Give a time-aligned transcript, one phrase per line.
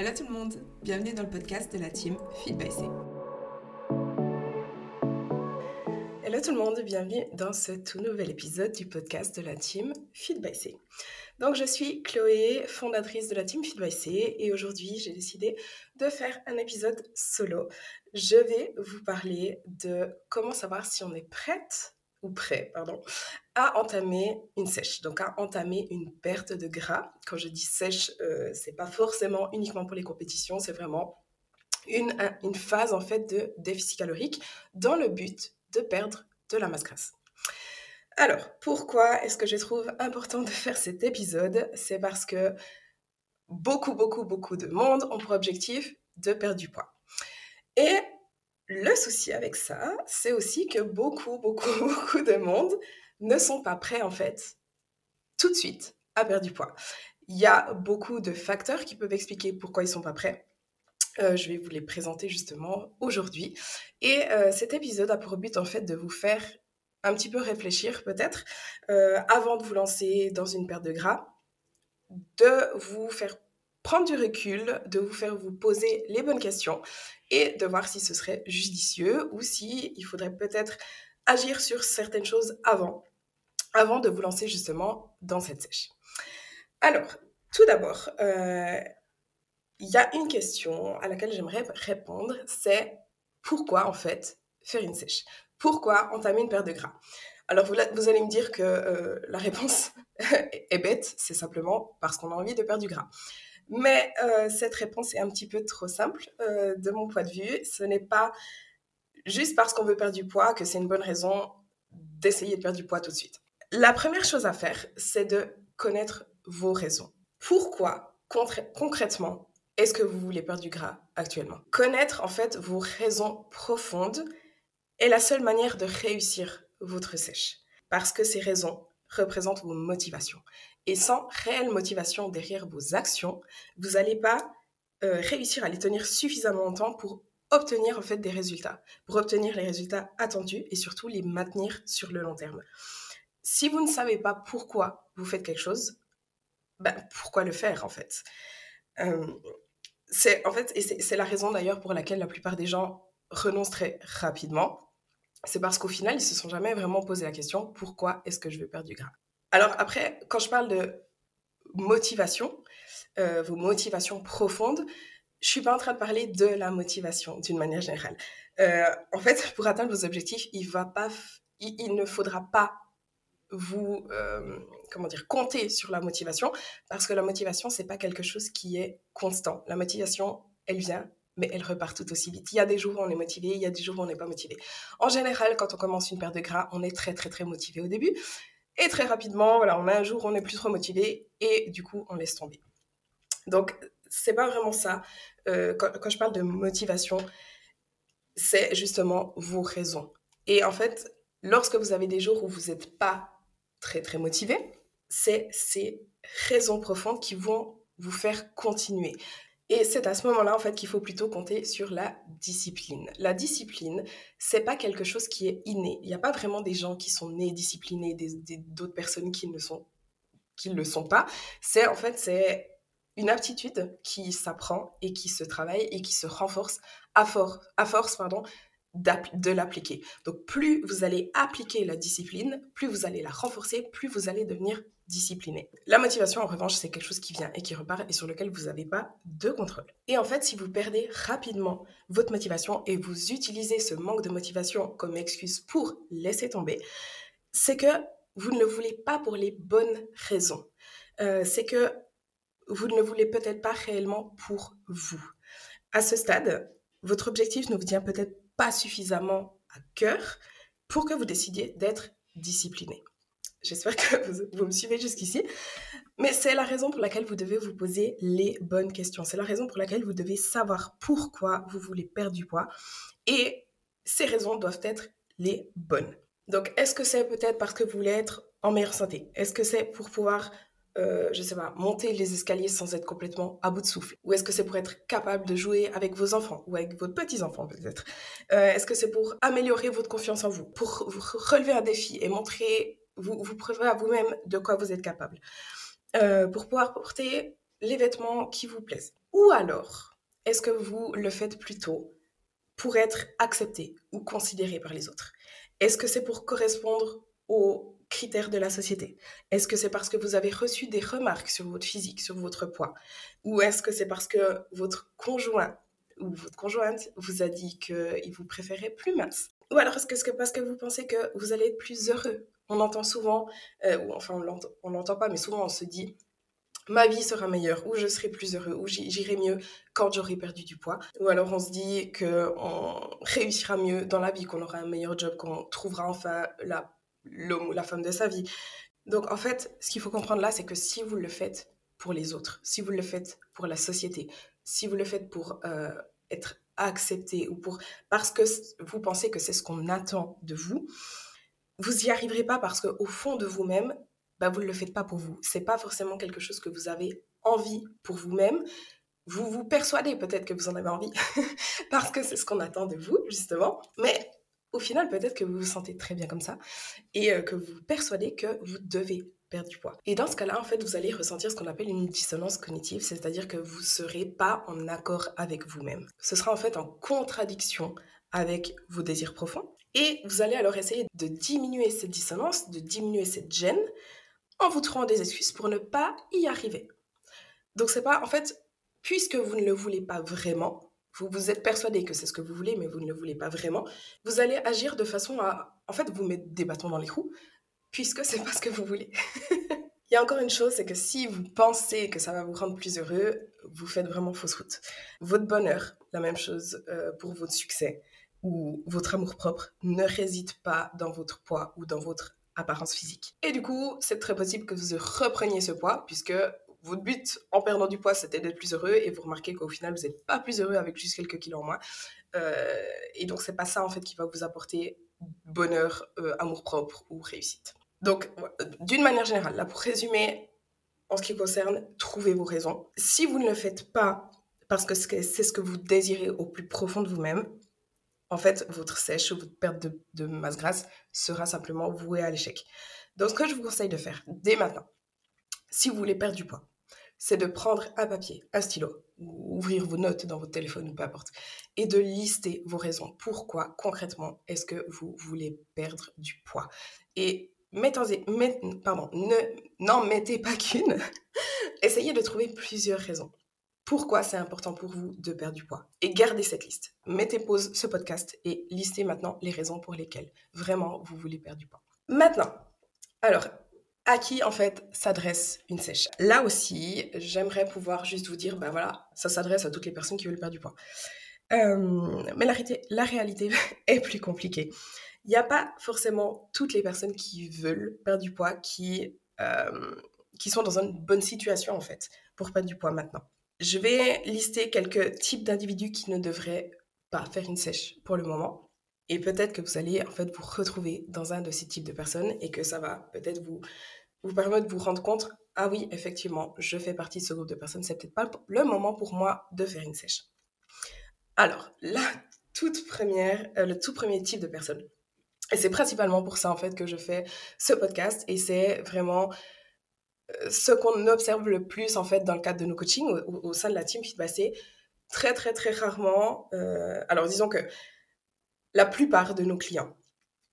[0.00, 2.84] Hello tout le monde, bienvenue dans le podcast de la team Feed by C.
[6.24, 9.92] Hello tout le monde, bienvenue dans ce tout nouvel épisode du podcast de la team
[10.14, 10.78] Feed by C.
[11.38, 15.54] Donc je suis Chloé, fondatrice de la team Feed by C et aujourd'hui j'ai décidé
[15.96, 17.68] de faire un épisode solo.
[18.14, 23.00] Je vais vous parler de comment savoir si on est prête ou prêt, pardon,
[23.54, 27.12] à entamer une sèche, donc à entamer une perte de gras.
[27.26, 31.22] Quand je dis sèche, euh, c'est pas forcément uniquement pour les compétitions, c'est vraiment
[31.86, 34.42] une, une phase en fait de déficit calorique
[34.74, 37.12] dans le but de perdre de la masse grasse.
[38.16, 41.70] Alors, pourquoi est-ce que je trouve important de faire cet épisode?
[41.74, 42.54] C'est parce que
[43.48, 46.92] beaucoup, beaucoup, beaucoup de monde ont pour objectif de perdre du poids.
[47.76, 47.98] Et
[48.70, 52.72] le souci avec ça, c'est aussi que beaucoup, beaucoup, beaucoup de monde
[53.18, 54.56] ne sont pas prêts en fait
[55.36, 56.74] tout de suite à perdre du poids.
[57.26, 60.46] Il y a beaucoup de facteurs qui peuvent expliquer pourquoi ils sont pas prêts.
[61.18, 63.58] Euh, je vais vous les présenter justement aujourd'hui.
[64.00, 66.44] Et euh, cet épisode a pour but en fait de vous faire
[67.02, 68.44] un petit peu réfléchir peut-être
[68.88, 71.26] euh, avant de vous lancer dans une perte de gras,
[72.38, 73.36] de vous faire
[73.82, 76.82] prendre du recul, de vous faire vous poser les bonnes questions
[77.30, 80.76] et de voir si ce serait judicieux ou si il faudrait peut-être
[81.26, 83.04] agir sur certaines choses avant,
[83.72, 85.88] avant de vous lancer justement dans cette sèche.
[86.80, 87.16] Alors,
[87.52, 88.80] tout d'abord, euh,
[89.78, 92.98] il y a une question à laquelle j'aimerais répondre, c'est
[93.42, 95.24] pourquoi en fait faire une sèche?
[95.58, 96.92] Pourquoi entamer une perte de gras?
[97.48, 99.90] Alors vous, allez me dire que euh, la réponse
[100.70, 103.08] est bête, c'est simplement parce qu'on a envie de perdre du gras.
[103.70, 107.30] Mais euh, cette réponse est un petit peu trop simple euh, de mon point de
[107.30, 107.64] vue.
[107.64, 108.32] Ce n'est pas
[109.26, 111.50] juste parce qu'on veut perdre du poids que c'est une bonne raison
[111.92, 113.40] d'essayer de perdre du poids tout de suite.
[113.72, 115.46] La première chose à faire, c'est de
[115.76, 117.12] connaître vos raisons.
[117.38, 118.18] Pourquoi
[118.74, 121.60] concrètement est-ce que vous voulez perdre du gras actuellement?
[121.70, 124.24] Connaître en fait vos raisons profondes
[124.98, 127.60] est la seule manière de réussir votre sèche.
[127.88, 130.40] Parce que ces raisons représentent vos motivations.
[130.86, 133.42] Et sans réelle motivation derrière vos actions,
[133.76, 134.52] vous n'allez pas
[135.04, 139.56] euh, réussir à les tenir suffisamment longtemps pour obtenir en fait des résultats, pour obtenir
[139.56, 142.62] les résultats attendus et surtout les maintenir sur le long terme.
[143.42, 145.98] Si vous ne savez pas pourquoi vous faites quelque chose,
[146.78, 148.22] ben, pourquoi le faire en fait?
[149.00, 149.26] Euh,
[150.06, 153.70] C'est en fait et c'est la raison d'ailleurs pour laquelle la plupart des gens renoncent
[153.70, 154.89] très rapidement.
[155.44, 158.50] C'est parce qu'au final ils se sont jamais vraiment posé la question pourquoi est-ce que
[158.50, 159.10] je veux perdre du gras?
[159.52, 161.02] Alors après, quand je parle de
[161.74, 162.62] motivation,
[163.18, 164.84] euh, vos motivations profondes,
[165.40, 168.16] je suis pas en train de parler de la motivation d'une manière générale.
[168.60, 170.68] Euh, en fait, pour atteindre vos objectifs, il
[171.94, 172.74] ne faudra pas
[173.50, 174.58] vous, euh,
[174.90, 176.52] comment dire, compter sur la motivation
[176.88, 179.64] parce que la motivation c'est pas quelque chose qui est constant.
[179.66, 182.52] La motivation, elle vient, mais elle repart tout aussi vite.
[182.52, 184.02] Il y a des jours où on est motivé, il y a des jours où
[184.02, 184.56] on n'est pas motivé.
[184.98, 187.80] En général, quand on commence une perte de gras, on est très très très motivé
[187.80, 188.14] au début.
[188.78, 191.70] Et très rapidement, voilà, on a un jour où on est plus trop motivé et
[191.70, 192.60] du coup, on laisse tomber.
[193.46, 193.76] Donc,
[194.08, 195.02] c'est pas vraiment ça.
[195.48, 197.18] Euh, quand, je parle de motivation,
[198.36, 200.12] c'est justement vos raisons.
[200.46, 203.30] Et en fait, lorsque vous avez des jours où vous n'êtes pas
[203.80, 204.56] très très motivé,
[205.08, 206.06] c'est ces
[206.48, 209.14] raisons profondes qui vont vous faire continuer.
[209.72, 213.08] Et c'est à ce moment-là, en fait, qu'il faut plutôt compter sur la discipline.
[213.18, 214.02] La discipline,
[214.36, 216.00] c'est pas quelque chose qui est inné.
[216.02, 218.16] Il n'y a pas vraiment des gens qui sont nés disciplinés,
[218.66, 219.86] d'autres personnes qui ne sont,
[220.56, 221.24] qui le sont pas.
[221.60, 222.68] C'est, en fait, c'est
[223.16, 226.80] une aptitude qui s'apprend et qui se travaille et qui se renforce
[227.14, 228.42] à, force, pardon,
[228.94, 230.02] de l'appliquer.
[230.24, 234.44] Donc plus vous allez appliquer la discipline, plus vous allez la renforcer, plus vous allez
[234.44, 234.82] devenir
[235.86, 238.50] La motivation, en revanche, c'est quelque chose qui vient et qui repart et sur lequel
[238.50, 239.86] vous n'avez pas de contrôle.
[240.06, 244.28] Et en fait, si vous perdez rapidement votre motivation et vous utilisez ce manque de
[244.28, 246.80] motivation comme excuse pour laisser tomber,
[247.52, 247.86] c'est que
[248.36, 250.68] vous ne le voulez pas pour les bonnes raisons.
[251.20, 251.92] Euh, c'est que
[252.68, 255.22] vous ne le voulez peut-être pas réellement pour vous.
[255.92, 256.72] À ce stade,
[257.02, 260.38] votre objectif ne vous tient peut-être pas suffisamment à cœur
[260.86, 263.02] pour que vous décidiez d'être discipliné.
[263.62, 265.42] J'espère que vous, me suivez jusqu'ici.
[266.18, 269.24] Mais c'est la raison pour laquelle vous devez vous poser les bonnes questions.
[269.24, 272.68] C'est la raison pour laquelle vous devez savoir pourquoi vous voulez perdre du poids.
[273.26, 273.66] Et
[274.04, 275.08] ces raisons doivent être
[275.38, 276.14] les bonnes.
[276.48, 279.30] Donc, est-ce que c'est peut-être parce que vous voulez être en meilleure santé?
[279.34, 280.50] Est-ce que c'est pour pouvoir
[280.98, 284.16] euh, je sais pas, monter les escaliers sans être complètement à bout de souffle?
[284.24, 287.08] Ou est-ce que c'est pour être capable de jouer avec vos enfants ou avec vos
[287.08, 288.04] petits-enfants peut-être?
[288.52, 291.08] Euh, Est-ce que c'est pour améliorer votre confiance en vous, pour
[291.50, 295.38] relever un défi et montrer, vous, vous prouver à vous-même de quoi vous êtes capable
[296.16, 299.14] euh, Pour pouvoir porter les vêtements qui vous plaisent.
[299.32, 302.14] Ou alors, est-ce que vous le faites plutôt
[302.76, 305.32] pour être accepté ou considéré par les autres?
[305.80, 309.16] Est-ce que c'est pour correspondre aux critères de la société?
[309.50, 312.66] Est-ce que c'est parce que vous avez reçu des remarques sur votre physique, sur votre
[312.66, 312.94] poids?
[313.44, 315.78] Ou est-ce que c'est parce que votre conjoint
[316.18, 319.50] ou votre conjointe vous a dit qu'il vous préférait plus mince?
[319.72, 322.46] Ou alors est-ce que c'est parce que vous pensez que vous allez être plus heureux
[322.70, 323.48] On entend souvent,
[323.84, 324.34] euh, ou enfin
[324.82, 326.16] on l'entend pas, mais souvent on se dit
[326.88, 329.58] ma vie sera meilleure, ou je serai plus heureux, ou j'irai mieux
[329.92, 330.98] quand j'aurai perdu du poids.
[331.20, 335.18] Ou alors on se dit qu'on réussira mieux dans la vie, qu'on aura un meilleur
[335.18, 336.48] job, qu'on trouvera enfin
[337.24, 338.48] l'homme ou la femme de sa vie.
[339.06, 342.12] Donc en fait, ce qu'il faut comprendre là, c'est que si vous le faites pour
[342.12, 344.28] les autres, si vous le faites pour la société,
[344.64, 345.90] si vous le faites pour euh,
[346.30, 347.78] être accepté ou pour
[348.08, 348.42] parce que
[348.80, 350.86] vous pensez que c'est ce qu'on attend de vous,
[351.80, 353.94] vous n'y arriverez pas parce qu'au fond de vous-même,
[354.38, 355.38] bah, vous ne le faites pas pour vous.
[355.42, 358.62] C'est pas forcément quelque chose que vous avez envie pour vous-même.
[359.26, 361.12] Vous vous persuadez peut-être que vous en avez envie
[361.90, 363.80] parce que c'est ce qu'on attend de vous, justement.
[363.98, 364.30] Mais
[364.72, 366.58] au final, peut-être que vous vous sentez très bien comme ça
[367.14, 369.96] et euh, que vous vous persuadez que vous devez perdre du poids.
[370.06, 373.02] Et dans ce cas-là, en fait, vous allez ressentir ce qu'on appelle une dissonance cognitive,
[373.02, 376.06] c'est-à-dire que vous ne serez pas en accord avec vous-même.
[376.18, 377.94] Ce sera en fait en contradiction
[378.32, 379.74] avec vos désirs profonds.
[379.94, 383.80] Et vous allez alors essayer de diminuer cette dissonance, de diminuer cette gêne,
[384.58, 386.88] en vous trouvant des excuses pour ne pas y arriver.
[387.76, 388.56] Donc c'est pas, en fait,
[389.02, 392.40] puisque vous ne le voulez pas vraiment, vous vous êtes persuadé que c'est ce que
[392.40, 393.86] vous voulez, mais vous ne le voulez pas vraiment,
[394.24, 397.32] vous allez agir de façon à, en fait, vous mettre des bâtons dans les roues,
[397.90, 399.10] puisque c'est pas ce que vous voulez.
[400.10, 402.52] Il y a encore une chose, c'est que si vous pensez que ça va vous
[402.52, 404.80] rendre plus heureux, vous faites vraiment fausse route.
[405.20, 408.02] Votre bonheur, la même chose euh, pour votre succès
[408.42, 413.34] ou votre amour propre, ne réside pas dans votre poids ou dans votre apparence physique.
[413.42, 416.32] Et du coup, c'est très possible que vous repreniez ce poids, puisque
[416.82, 419.94] votre but en perdant du poids, c'était d'être plus heureux, et vous remarquez qu'au final,
[419.94, 421.78] vous n'êtes pas plus heureux avec juste quelques kilos en moins.
[422.36, 422.76] Euh,
[423.14, 424.98] et donc, c'est pas ça, en fait, qui va vous apporter
[425.44, 427.74] bonheur, euh, amour-propre ou réussite.
[428.00, 428.30] Donc,
[428.80, 430.50] d'une manière générale, là, pour résumer,
[431.10, 432.88] en ce qui concerne, trouvez vos raisons.
[432.96, 434.30] Si vous ne le faites pas
[434.68, 437.44] parce que c'est ce que vous désirez au plus profond de vous-même,
[438.30, 442.64] en fait, votre sèche ou votre perte de, masse grasse sera simplement vouée à l'échec.
[443.16, 444.86] Donc, ce que je vous conseille de faire dès maintenant,
[445.68, 446.68] si vous voulez perdre du poids,
[447.18, 450.94] c'est de prendre un papier, un stylo, ou ouvrir vos notes dans votre téléphone ou
[450.94, 451.28] peu importe,
[451.76, 453.14] et de lister vos raisons.
[453.18, 456.68] Pourquoi concrètement est-ce que vous voulez perdre du poids?
[457.16, 458.24] Et mettez,
[459.80, 460.98] n'en mettez pas qu'une.
[461.82, 463.30] Essayez de trouver plusieurs raisons
[463.84, 465.88] pourquoi c'est important pour vous de perdre du poids?
[466.00, 466.94] Et gardez cette liste.
[467.06, 471.58] Mettez pause ce podcast et listez maintenant les raisons pour lesquelles vraiment vous voulez perdre
[471.58, 471.82] du poids.
[472.08, 472.52] Maintenant,
[473.22, 473.48] alors,
[474.06, 476.08] à qui en fait s'adresse une sèche?
[476.18, 480.18] Là aussi, j'aimerais pouvoir juste vous dire, ben voilà, ça s'adresse à toutes les personnes
[480.18, 480.74] qui veulent perdre du poids.
[481.52, 482.46] Euh, mais
[482.90, 483.50] la, réalité
[483.86, 484.72] est plus compliquée.
[485.24, 489.94] Il n'y a pas forcément toutes les personnes qui veulent perdre du poids qui, euh,
[490.38, 493.22] qui sont dans une bonne situation en fait pour perdre du poids maintenant.
[493.60, 496.70] Je vais lister quelques types d'individus qui ne devraient
[497.10, 498.70] pas faire une sèche pour le moment.
[499.10, 501.92] Et peut-être que vous allez en fait vous retrouver dans un de ces types de
[501.92, 503.60] personnes et que ça va peut-être vous,
[504.22, 507.48] vous permettre de vous rendre compte, ah oui, effectivement, je fais partie de ce groupe
[507.48, 510.22] de personnes, c'est peut-être pas le moment pour moi de faire une sèche.
[511.36, 512.04] Alors, la
[512.54, 514.82] toute première, euh, le tout premier type de personne,
[515.52, 517.24] et c'est principalement pour ça en fait que je fais
[517.58, 519.30] ce podcast, et c'est vraiment
[520.50, 523.68] ce qu'on observe le plus en fait dans le cadre de nos coachings au, sein
[523.68, 524.52] de la team Feedback, c'est
[525.08, 526.48] très très très rarement.
[526.52, 527.58] Euh, alors disons que
[528.74, 529.96] la plupart de nos clients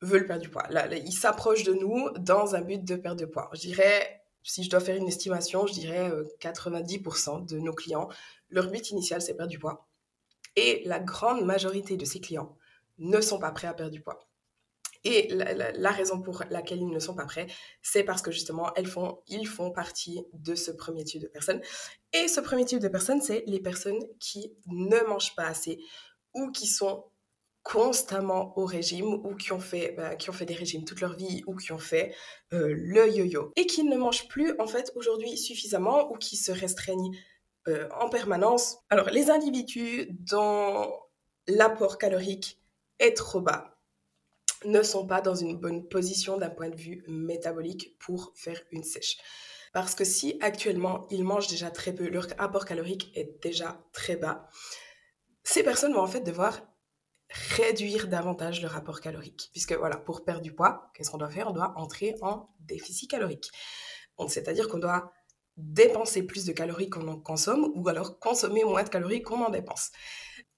[0.01, 0.67] veulent perdre du poids.
[0.91, 3.49] Ils s'approchent de nous dans un but de perdre de poids.
[3.53, 8.07] Je dirais, si je dois faire une estimation, je dirais 90% euh, de nos clients,
[8.49, 9.87] leur but initial c'est perdre du poids.
[10.55, 12.57] Et la grande majorité de ces clients
[12.97, 14.26] ne sont pas prêts à perdre du poids.
[15.03, 17.47] Et la, raison pour laquelle ils ne sont pas prêts,
[17.81, 18.73] c'est parce que justement,
[19.27, 21.61] ils font partie de ce premier type de personnes.
[22.13, 25.79] Et ce premier type de personnes, c'est les personnes qui ne mangent pas assez
[26.33, 27.05] ou qui sont
[27.67, 31.17] constamment au régime ou qui ont fait, bah, qui ont fait des régimes toute leur
[31.17, 32.15] vie ou qui ont fait
[32.53, 36.53] euh, le yo-yo et qui ne mangent plus en fait aujourd'hui suffisamment ou qui se
[36.53, 37.11] restreignent
[37.67, 38.77] euh, en permanence.
[38.89, 40.89] Alors les individus dont
[41.47, 42.57] l'apport calorique
[42.99, 43.76] est trop bas,
[44.65, 48.83] ne sont pas dans une bonne position d'un point de vue métabolique pour faire une
[48.83, 49.17] sèche.
[49.73, 54.15] Parce que si actuellement ils mangent déjà très peu, leur apport calorique est déjà très
[54.15, 54.47] bas,
[55.43, 56.61] ces personnes vont en fait devoir
[57.57, 59.49] réduire davantage leur apport calorique.
[59.51, 61.49] Puisque voilà, pour perdre du poids, qu'est-ce qu'on doit faire?
[61.49, 63.51] On doit entrer en déficit calorique.
[64.27, 65.11] C'est-à-dire qu'on doit
[65.57, 69.49] dépenser plus de calories qu'on en consomme ou alors consommer moins de calories qu'on en
[69.49, 69.91] dépense.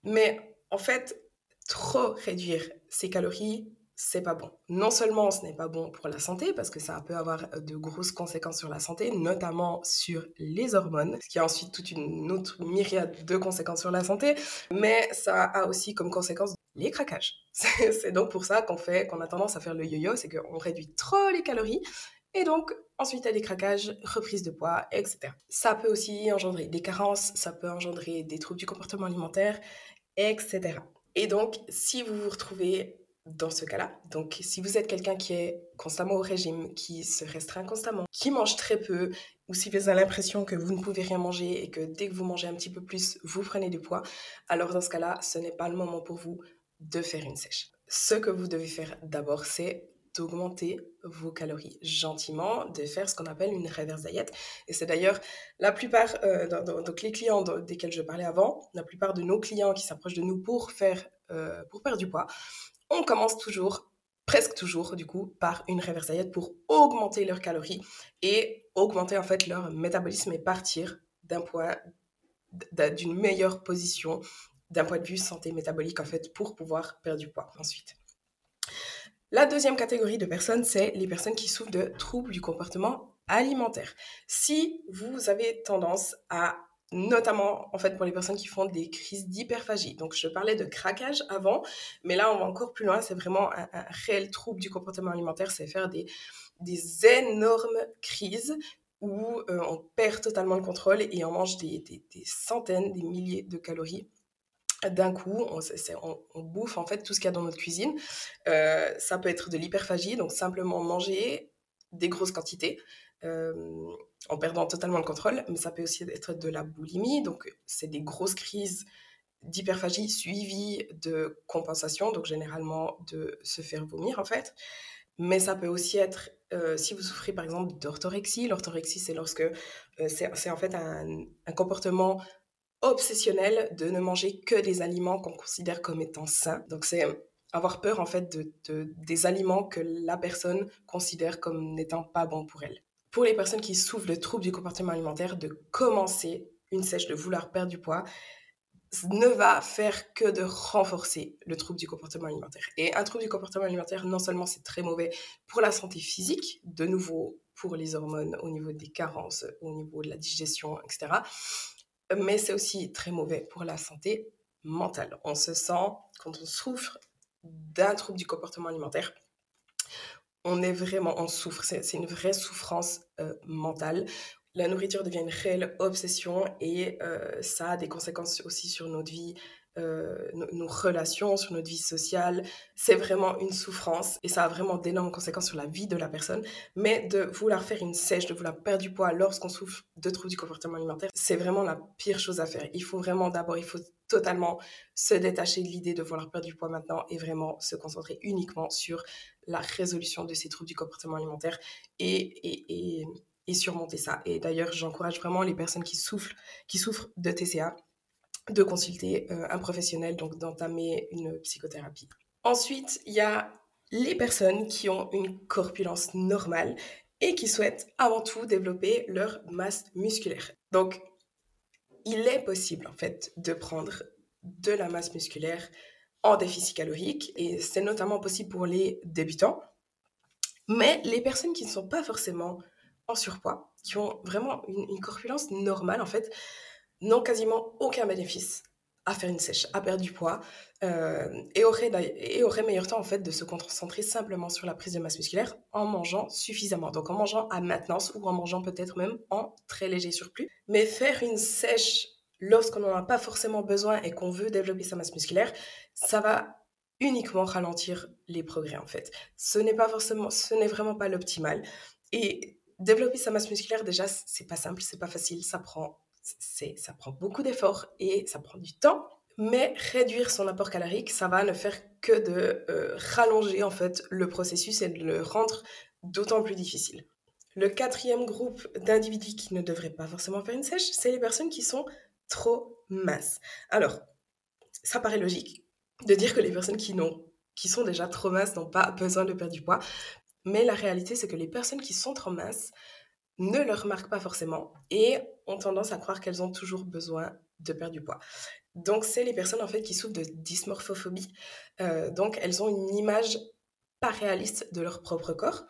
[0.03, 1.19] Mais en fait,
[1.67, 4.49] trop réduire ses calories, c'est pas bon.
[4.69, 7.75] Non seulement ce n'est pas bon pour la santé, parce que ça peut avoir de
[7.75, 12.31] grosses conséquences sur la santé, notamment sur les hormones, ce qui a ensuite toute une
[12.31, 14.35] autre myriade de conséquences sur la santé,
[14.71, 17.33] mais ça a aussi comme conséquence les craquages.
[17.51, 20.57] C'est donc pour ça qu'on fait, qu'on a tendance à faire le yo-yo, c'est qu'on
[20.57, 21.81] réduit trop les calories,
[22.33, 25.33] et donc ensuite a des craquages, reprise de poids, etc.
[25.49, 29.59] Ça peut aussi engendrer des carences, ça peut engendrer des troubles du comportement alimentaire,
[30.15, 30.79] etc.
[31.15, 32.98] Et donc, si vous vous retrouvez
[33.35, 33.91] dans ce cas-là.
[34.09, 38.31] Donc, si vous êtes quelqu'un qui est constamment au régime, qui se restreint constamment, qui
[38.31, 39.11] mange très peu,
[39.47, 42.13] ou si vous avez l'impression que vous ne pouvez rien manger et que dès que
[42.13, 44.03] vous mangez un petit peu plus, vous prenez du poids,
[44.47, 46.39] alors dans ce cas-là, ce n'est pas le moment pour vous
[46.79, 47.71] de faire une sèche.
[47.87, 53.25] Ce que vous devez faire d'abord, c'est d'augmenter vos calories gentiment, de faire ce qu'on
[53.25, 54.25] appelle une reverse diet.
[54.67, 55.19] Et c'est d'ailleurs
[55.59, 56.47] la plupart, euh,
[56.83, 60.21] donc les clients desquels je parlais avant, la plupart de nos clients qui s'approchent de
[60.21, 62.27] nous pour faire, euh, pour perdre du poids,
[62.89, 63.91] on commence toujours,
[64.25, 67.81] presque toujours du coup, par une reverse diet pour augmenter leurs calories
[68.21, 71.75] et augmenter en fait leur métabolisme et partir d'un point,
[72.95, 74.21] d'une meilleure position
[74.69, 77.95] d'un point de vue santé métabolique en fait pour pouvoir perdre du poids ensuite.
[79.31, 83.93] La deuxième catégorie de personnes, c'est les personnes qui souffrent de troubles du comportement alimentaire.
[84.27, 86.57] Si vous avez tendance à
[86.91, 89.95] notamment en fait pour les personnes qui font des crises d'hyperphagie.
[89.95, 91.63] Donc je parlais de craquage avant,
[92.03, 93.67] mais là on va encore plus loin, c'est vraiment un,
[94.05, 96.07] réel trouble du comportement alimentaire, c'est faire des,
[96.61, 98.57] des énormes crises
[99.01, 103.43] où euh, on perd totalement le contrôle et on mange des, des, centaines, des milliers
[103.43, 104.09] de calories
[104.89, 105.59] d'un coup, on,
[106.35, 107.99] on, bouffe en fait tout ce qu'il y a dans notre cuisine.
[108.47, 111.51] Euh, ça peut être de l'hyperphagie, donc simplement manger
[111.91, 112.79] des grosses quantités
[113.23, 113.95] euh,
[114.29, 117.87] en perdant totalement le contrôle, mais ça peut aussi être de la boulimie, donc c'est
[117.87, 118.85] des grosses crises
[119.43, 124.53] d'hyperphagie suivies de compensation, donc généralement de se faire vomir en fait.
[125.17, 129.41] Mais ça peut aussi être, euh, si vous souffrez par exemple d'orthorexie, l'orthorexie c'est lorsque
[129.41, 132.21] euh, c'est en fait un, comportement
[132.81, 136.63] obsessionnel de ne manger que des aliments qu'on considère comme étant sains.
[136.69, 137.05] Donc c'est
[137.51, 142.25] avoir peur en fait de, de, des aliments que la personne considère comme n'étant pas
[142.25, 146.49] bons pour elle pour les personnes qui souffrent de troubles du comportement alimentaire, de commencer
[146.71, 148.03] une sèche, de vouloir perdre du poids,
[149.09, 152.63] ne va faire que de renforcer le trouble du comportement alimentaire.
[152.77, 155.11] Et un trouble du comportement alimentaire, non seulement c'est très mauvais
[155.47, 160.01] pour la santé physique, de nouveau pour les hormones au niveau des carences, au niveau
[160.01, 161.21] de la digestion, etc.,
[162.17, 165.19] mais c'est aussi très mauvais pour la santé mentale.
[165.23, 166.97] On se sent, quand on souffre
[167.43, 169.13] d'un trouble du comportement alimentaire,
[170.45, 171.63] on est vraiment, on souffre.
[171.63, 174.05] C'est une vraie souffrance euh, mentale.
[174.55, 179.11] La nourriture devient une réelle obsession et euh, ça a des conséquences aussi sur notre
[179.11, 179.35] vie,
[179.77, 182.43] euh, nos, relations, sur notre vie sociale.
[182.75, 186.09] C'est vraiment une souffrance et ça a vraiment d'énormes conséquences sur la vie de la
[186.09, 186.43] personne.
[186.75, 190.31] Mais de vouloir faire une sèche, de vouloir perdre du poids lorsqu'on souffre de troubles
[190.31, 192.67] du comportement alimentaire, c'est vraiment la pire chose à faire.
[192.73, 194.59] Il faut vraiment d'abord, il faut totalement
[194.95, 198.69] se détacher de l'idée de vouloir perdre du poids maintenant et vraiment se concentrer uniquement
[198.69, 199.03] sur
[199.47, 201.57] la résolution de ces troubles du comportement alimentaire
[201.99, 203.05] et,
[203.51, 204.21] surmonter ça.
[204.25, 206.35] Et d'ailleurs, j'encourage vraiment les personnes qui souffrent,
[206.67, 207.75] qui souffrent de TCA
[208.51, 212.09] de consulter euh, un professionnel, donc d'entamer une psychothérapie.
[212.43, 213.51] Ensuite, il y a
[213.91, 216.75] les personnes qui ont une corpulence normale
[217.21, 220.51] et qui souhaitent avant tout développer leur masse musculaire.
[220.71, 221.01] Donc,
[222.05, 224.03] il est possible en fait de prendre
[224.43, 225.67] de la masse musculaire
[226.23, 229.61] en déficit calorique et c'est notamment possible pour les débutants.
[230.67, 232.59] Mais les personnes qui ne sont pas forcément
[233.07, 236.31] en surpoids, qui ont vraiment une, corpulence normale en fait,
[237.01, 238.63] n'ont quasiment aucun bénéfice
[239.09, 240.39] à faire une sèche, à perdre du poids
[240.83, 244.75] euh, et, auraient, et auraient meilleur temps en fait de se concentrer simplement sur la
[244.75, 246.91] prise de masse musculaire en mangeant suffisamment.
[246.91, 250.47] Donc en mangeant à maintenance ou en mangeant peut-être même en très léger surplus.
[250.67, 252.07] Mais faire une sèche
[252.39, 255.51] lorsqu'on n'en a pas forcément besoin et qu'on veut développer sa masse musculaire,
[255.95, 256.59] ça va
[256.99, 259.11] uniquement ralentir les progrès en fait.
[259.37, 261.63] Ce n'est pas forcément, ce n'est vraiment pas l'optimal.
[262.11, 265.99] Et développer sa masse musculaire déjà, c'est pas simple, c'est pas facile, ça prend,
[266.39, 269.07] c'est, ça prend beaucoup d'efforts et ça prend du temps.
[269.37, 274.03] Mais réduire son apport calorique, ça va ne faire que de euh, rallonger en fait
[274.09, 275.63] le processus et de le rendre
[276.03, 277.05] d'autant plus difficile.
[277.55, 281.49] Le quatrième groupe d'individus qui ne devraient pas forcément faire une sèche, c'est les personnes
[281.49, 281.85] qui sont
[282.27, 283.39] trop minces.
[283.69, 283.99] Alors,
[284.83, 285.65] ça paraît logique
[286.05, 286.95] de dire que les personnes qui,
[287.55, 289.79] qui sont déjà trop minces n'ont pas besoin de perdre du poids.
[290.45, 292.71] Mais la réalité, c'est que les personnes qui sont trop minces
[293.39, 295.17] ne le remarquent pas forcément et
[295.47, 298.19] ont tendance à croire qu'elles ont toujours besoin de perdre du poids.
[298.75, 301.33] Donc, c'est les personnes en fait qui souffrent de dysmorphophobie.
[301.81, 303.37] Euh, donc, elles ont une image
[303.99, 305.65] pas réaliste de leur propre corps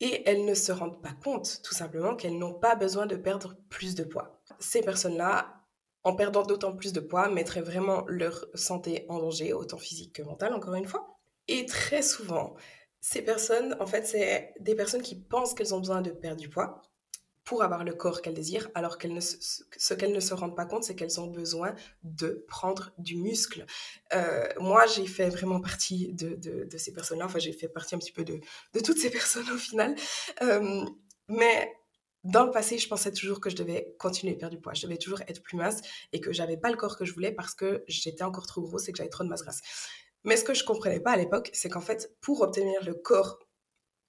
[0.00, 3.56] et elles ne se rendent pas compte tout simplement qu'elles n'ont pas besoin de perdre
[3.68, 4.42] plus de poids.
[4.58, 5.62] Ces personnes-là,
[6.02, 10.22] en perdant d'autant plus de poids, mettraient vraiment leur santé en danger, autant physique que
[10.22, 11.18] mentale, encore une fois.
[11.48, 12.54] Et très souvent,
[13.00, 16.48] ces personnes, en fait, c'est des personnes qui pensent qu'elles ont besoin de perdre du
[16.48, 16.82] poids,
[17.44, 20.66] pour avoir le corps qu'elles désirent, alors qu'elles ne, ce qu'elles ne se rendent pas
[20.66, 23.66] compte, c'est qu'elles ont besoin de prendre du muscle.
[24.14, 27.98] Euh, moi, j'ai fait vraiment partie de, de, ces personnes-là, enfin, j'ai fait partie un
[27.98, 28.40] petit peu de,
[28.74, 29.94] de toutes ces personnes au final.
[30.42, 30.84] Euh,
[31.28, 31.72] mais
[32.24, 34.82] dans le passé, je pensais toujours que je devais continuer à perdre du poids, je
[34.82, 35.80] devais toujours être plus mince
[36.12, 38.88] et que j'avais pas le corps que je voulais parce que j'étais encore trop grosse
[38.88, 39.62] et que j'avais trop de masse grasse.
[40.24, 43.38] Mais ce que je comprenais pas à l'époque, c'est qu'en fait, pour obtenir le corps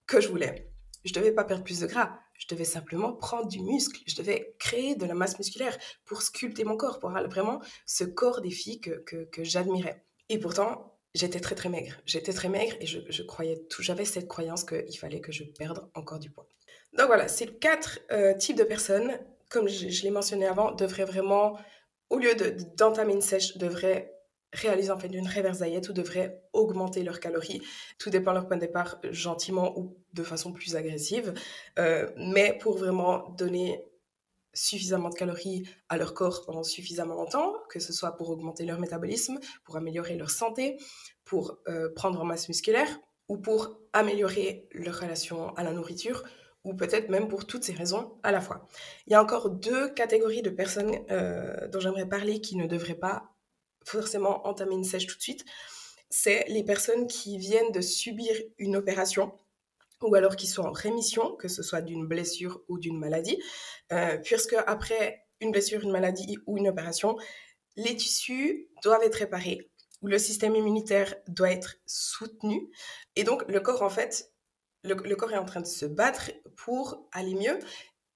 [0.07, 0.69] que je voulais,
[1.05, 4.55] je devais pas perdre plus de gras, je devais simplement prendre du muscle, je devais
[4.57, 8.81] créer de la masse musculaire pour sculpter mon corps, pour vraiment ce corps des filles
[8.81, 10.03] que, que, j'admirais.
[10.27, 11.93] Et pourtant, j'étais très très maigre.
[12.05, 15.43] J'étais très maigre et je, je croyais tout, j'avais cette croyance qu'il fallait que je
[15.43, 16.47] perde encore du poids.
[16.97, 19.19] Donc voilà, ces quatre euh, types de personnes,
[19.49, 21.59] comme je, l'ai mentionné avant, devraient vraiment,
[22.09, 22.33] au lieu
[22.75, 24.13] d'entamer une sèche, devraient
[24.53, 27.61] réalisent en fait une reverse diet ou devraient augmenter leurs calories.
[27.97, 31.33] Tout dépend de leur point de départ, gentiment ou de façon plus agressive.
[31.79, 33.85] Euh, mais pour vraiment donner
[34.53, 38.79] suffisamment de calories à leur corps pendant suffisamment longtemps, que ce soit pour augmenter leur
[38.79, 40.77] métabolisme, pour améliorer leur santé,
[41.23, 46.23] pour euh, prendre en masse musculaire ou pour améliorer leur relation à la nourriture
[46.63, 48.67] ou peut-être même pour toutes ces raisons à la fois.
[49.07, 52.93] Il y a encore deux catégories de personnes euh, dont j'aimerais parler qui ne devraient
[52.93, 53.30] pas
[53.85, 55.45] forcément entamer une sèche tout de suite,
[56.09, 59.33] c'est les personnes qui viennent de subir une opération
[60.01, 63.41] ou alors qui sont en rémission, que ce soit d'une blessure ou d'une maladie,
[63.91, 67.17] euh, puisque après une blessure, une maladie ou une opération,
[67.75, 69.69] les tissus doivent être réparés,
[70.01, 72.69] ou le système immunitaire doit être soutenu,
[73.15, 74.31] et donc le corps en fait,
[74.83, 77.59] le corps est en train de se battre pour aller mieux,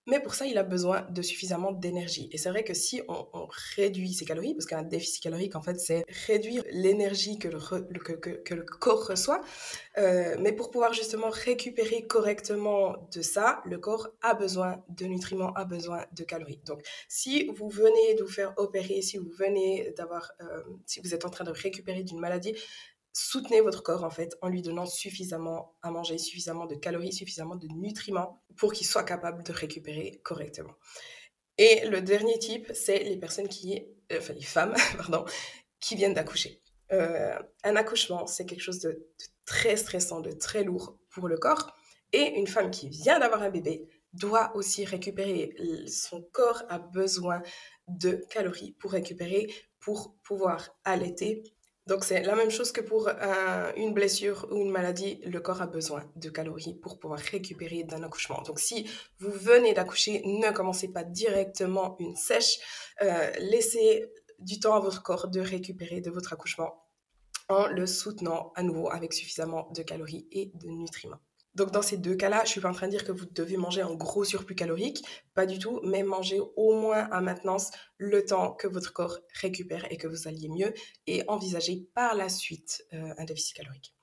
[0.08, 2.30] mais pour ça, il a besoin de suffisamment d'énergie.
[2.32, 5.80] Et c'est vrai que si on, réduit ses calories, parce qu'un déficit calorique, en fait,
[5.80, 9.41] c'est réduire l'énergie que le, corps reçoit.
[9.98, 15.54] Euh, mais pour pouvoir justement récupérer correctement de ça, le corps a besoin de nutriments,
[15.54, 16.62] a besoin de calories.
[16.65, 21.15] Donc, si vous venez de vous faire opérer, si vous venez d'avoir, euh, si vous
[21.15, 22.56] êtes en train de récupérer d'une maladie,
[23.15, 27.56] soutenez votre corps en fait en lui donnant suffisamment à manger, suffisamment de calories, suffisamment
[27.56, 30.73] de nutriments pour qu'il soit capable de récupérer correctement.
[31.58, 35.23] Et le dernier type, c'est les personnes qui, euh, enfin les femmes, pardon,
[35.80, 36.62] qui viennent d'accoucher.
[36.91, 41.38] Euh, un accouchement, c'est quelque chose de, de, très stressant, de très lourd pour le
[41.38, 41.73] corps.
[42.12, 45.56] Et une femme qui vient d'avoir un bébé doit aussi récupérer.
[45.88, 47.41] Son corps a besoin
[47.88, 49.47] de calories pour récupérer,
[49.80, 51.43] pour pouvoir allaiter
[51.88, 53.10] donc c'est la même chose que pour
[53.78, 58.02] une blessure ou une maladie, le corps a besoin de calories pour pouvoir récupérer d'un
[58.04, 58.41] accouchement.
[58.41, 62.58] Donc si vous venez d'accoucher, ne commencez pas directement une sèche,
[63.04, 66.74] euh, laissez du temps à votre corps de récupérer de votre accouchement
[67.50, 71.21] en le soutenant à nouveau avec suffisamment de calories et de nutriments.
[71.56, 73.58] Donc dans ces deux cas-là, je suis pas en train de dire que vous devez
[73.58, 78.26] manger un gros surplus calorique, pas du tout, mais manger au moins à maintenance le
[78.26, 80.74] temps que votre corps récupère et que vous alliez mieux
[81.08, 83.94] et envisager par la suite euh, un déficit calorique.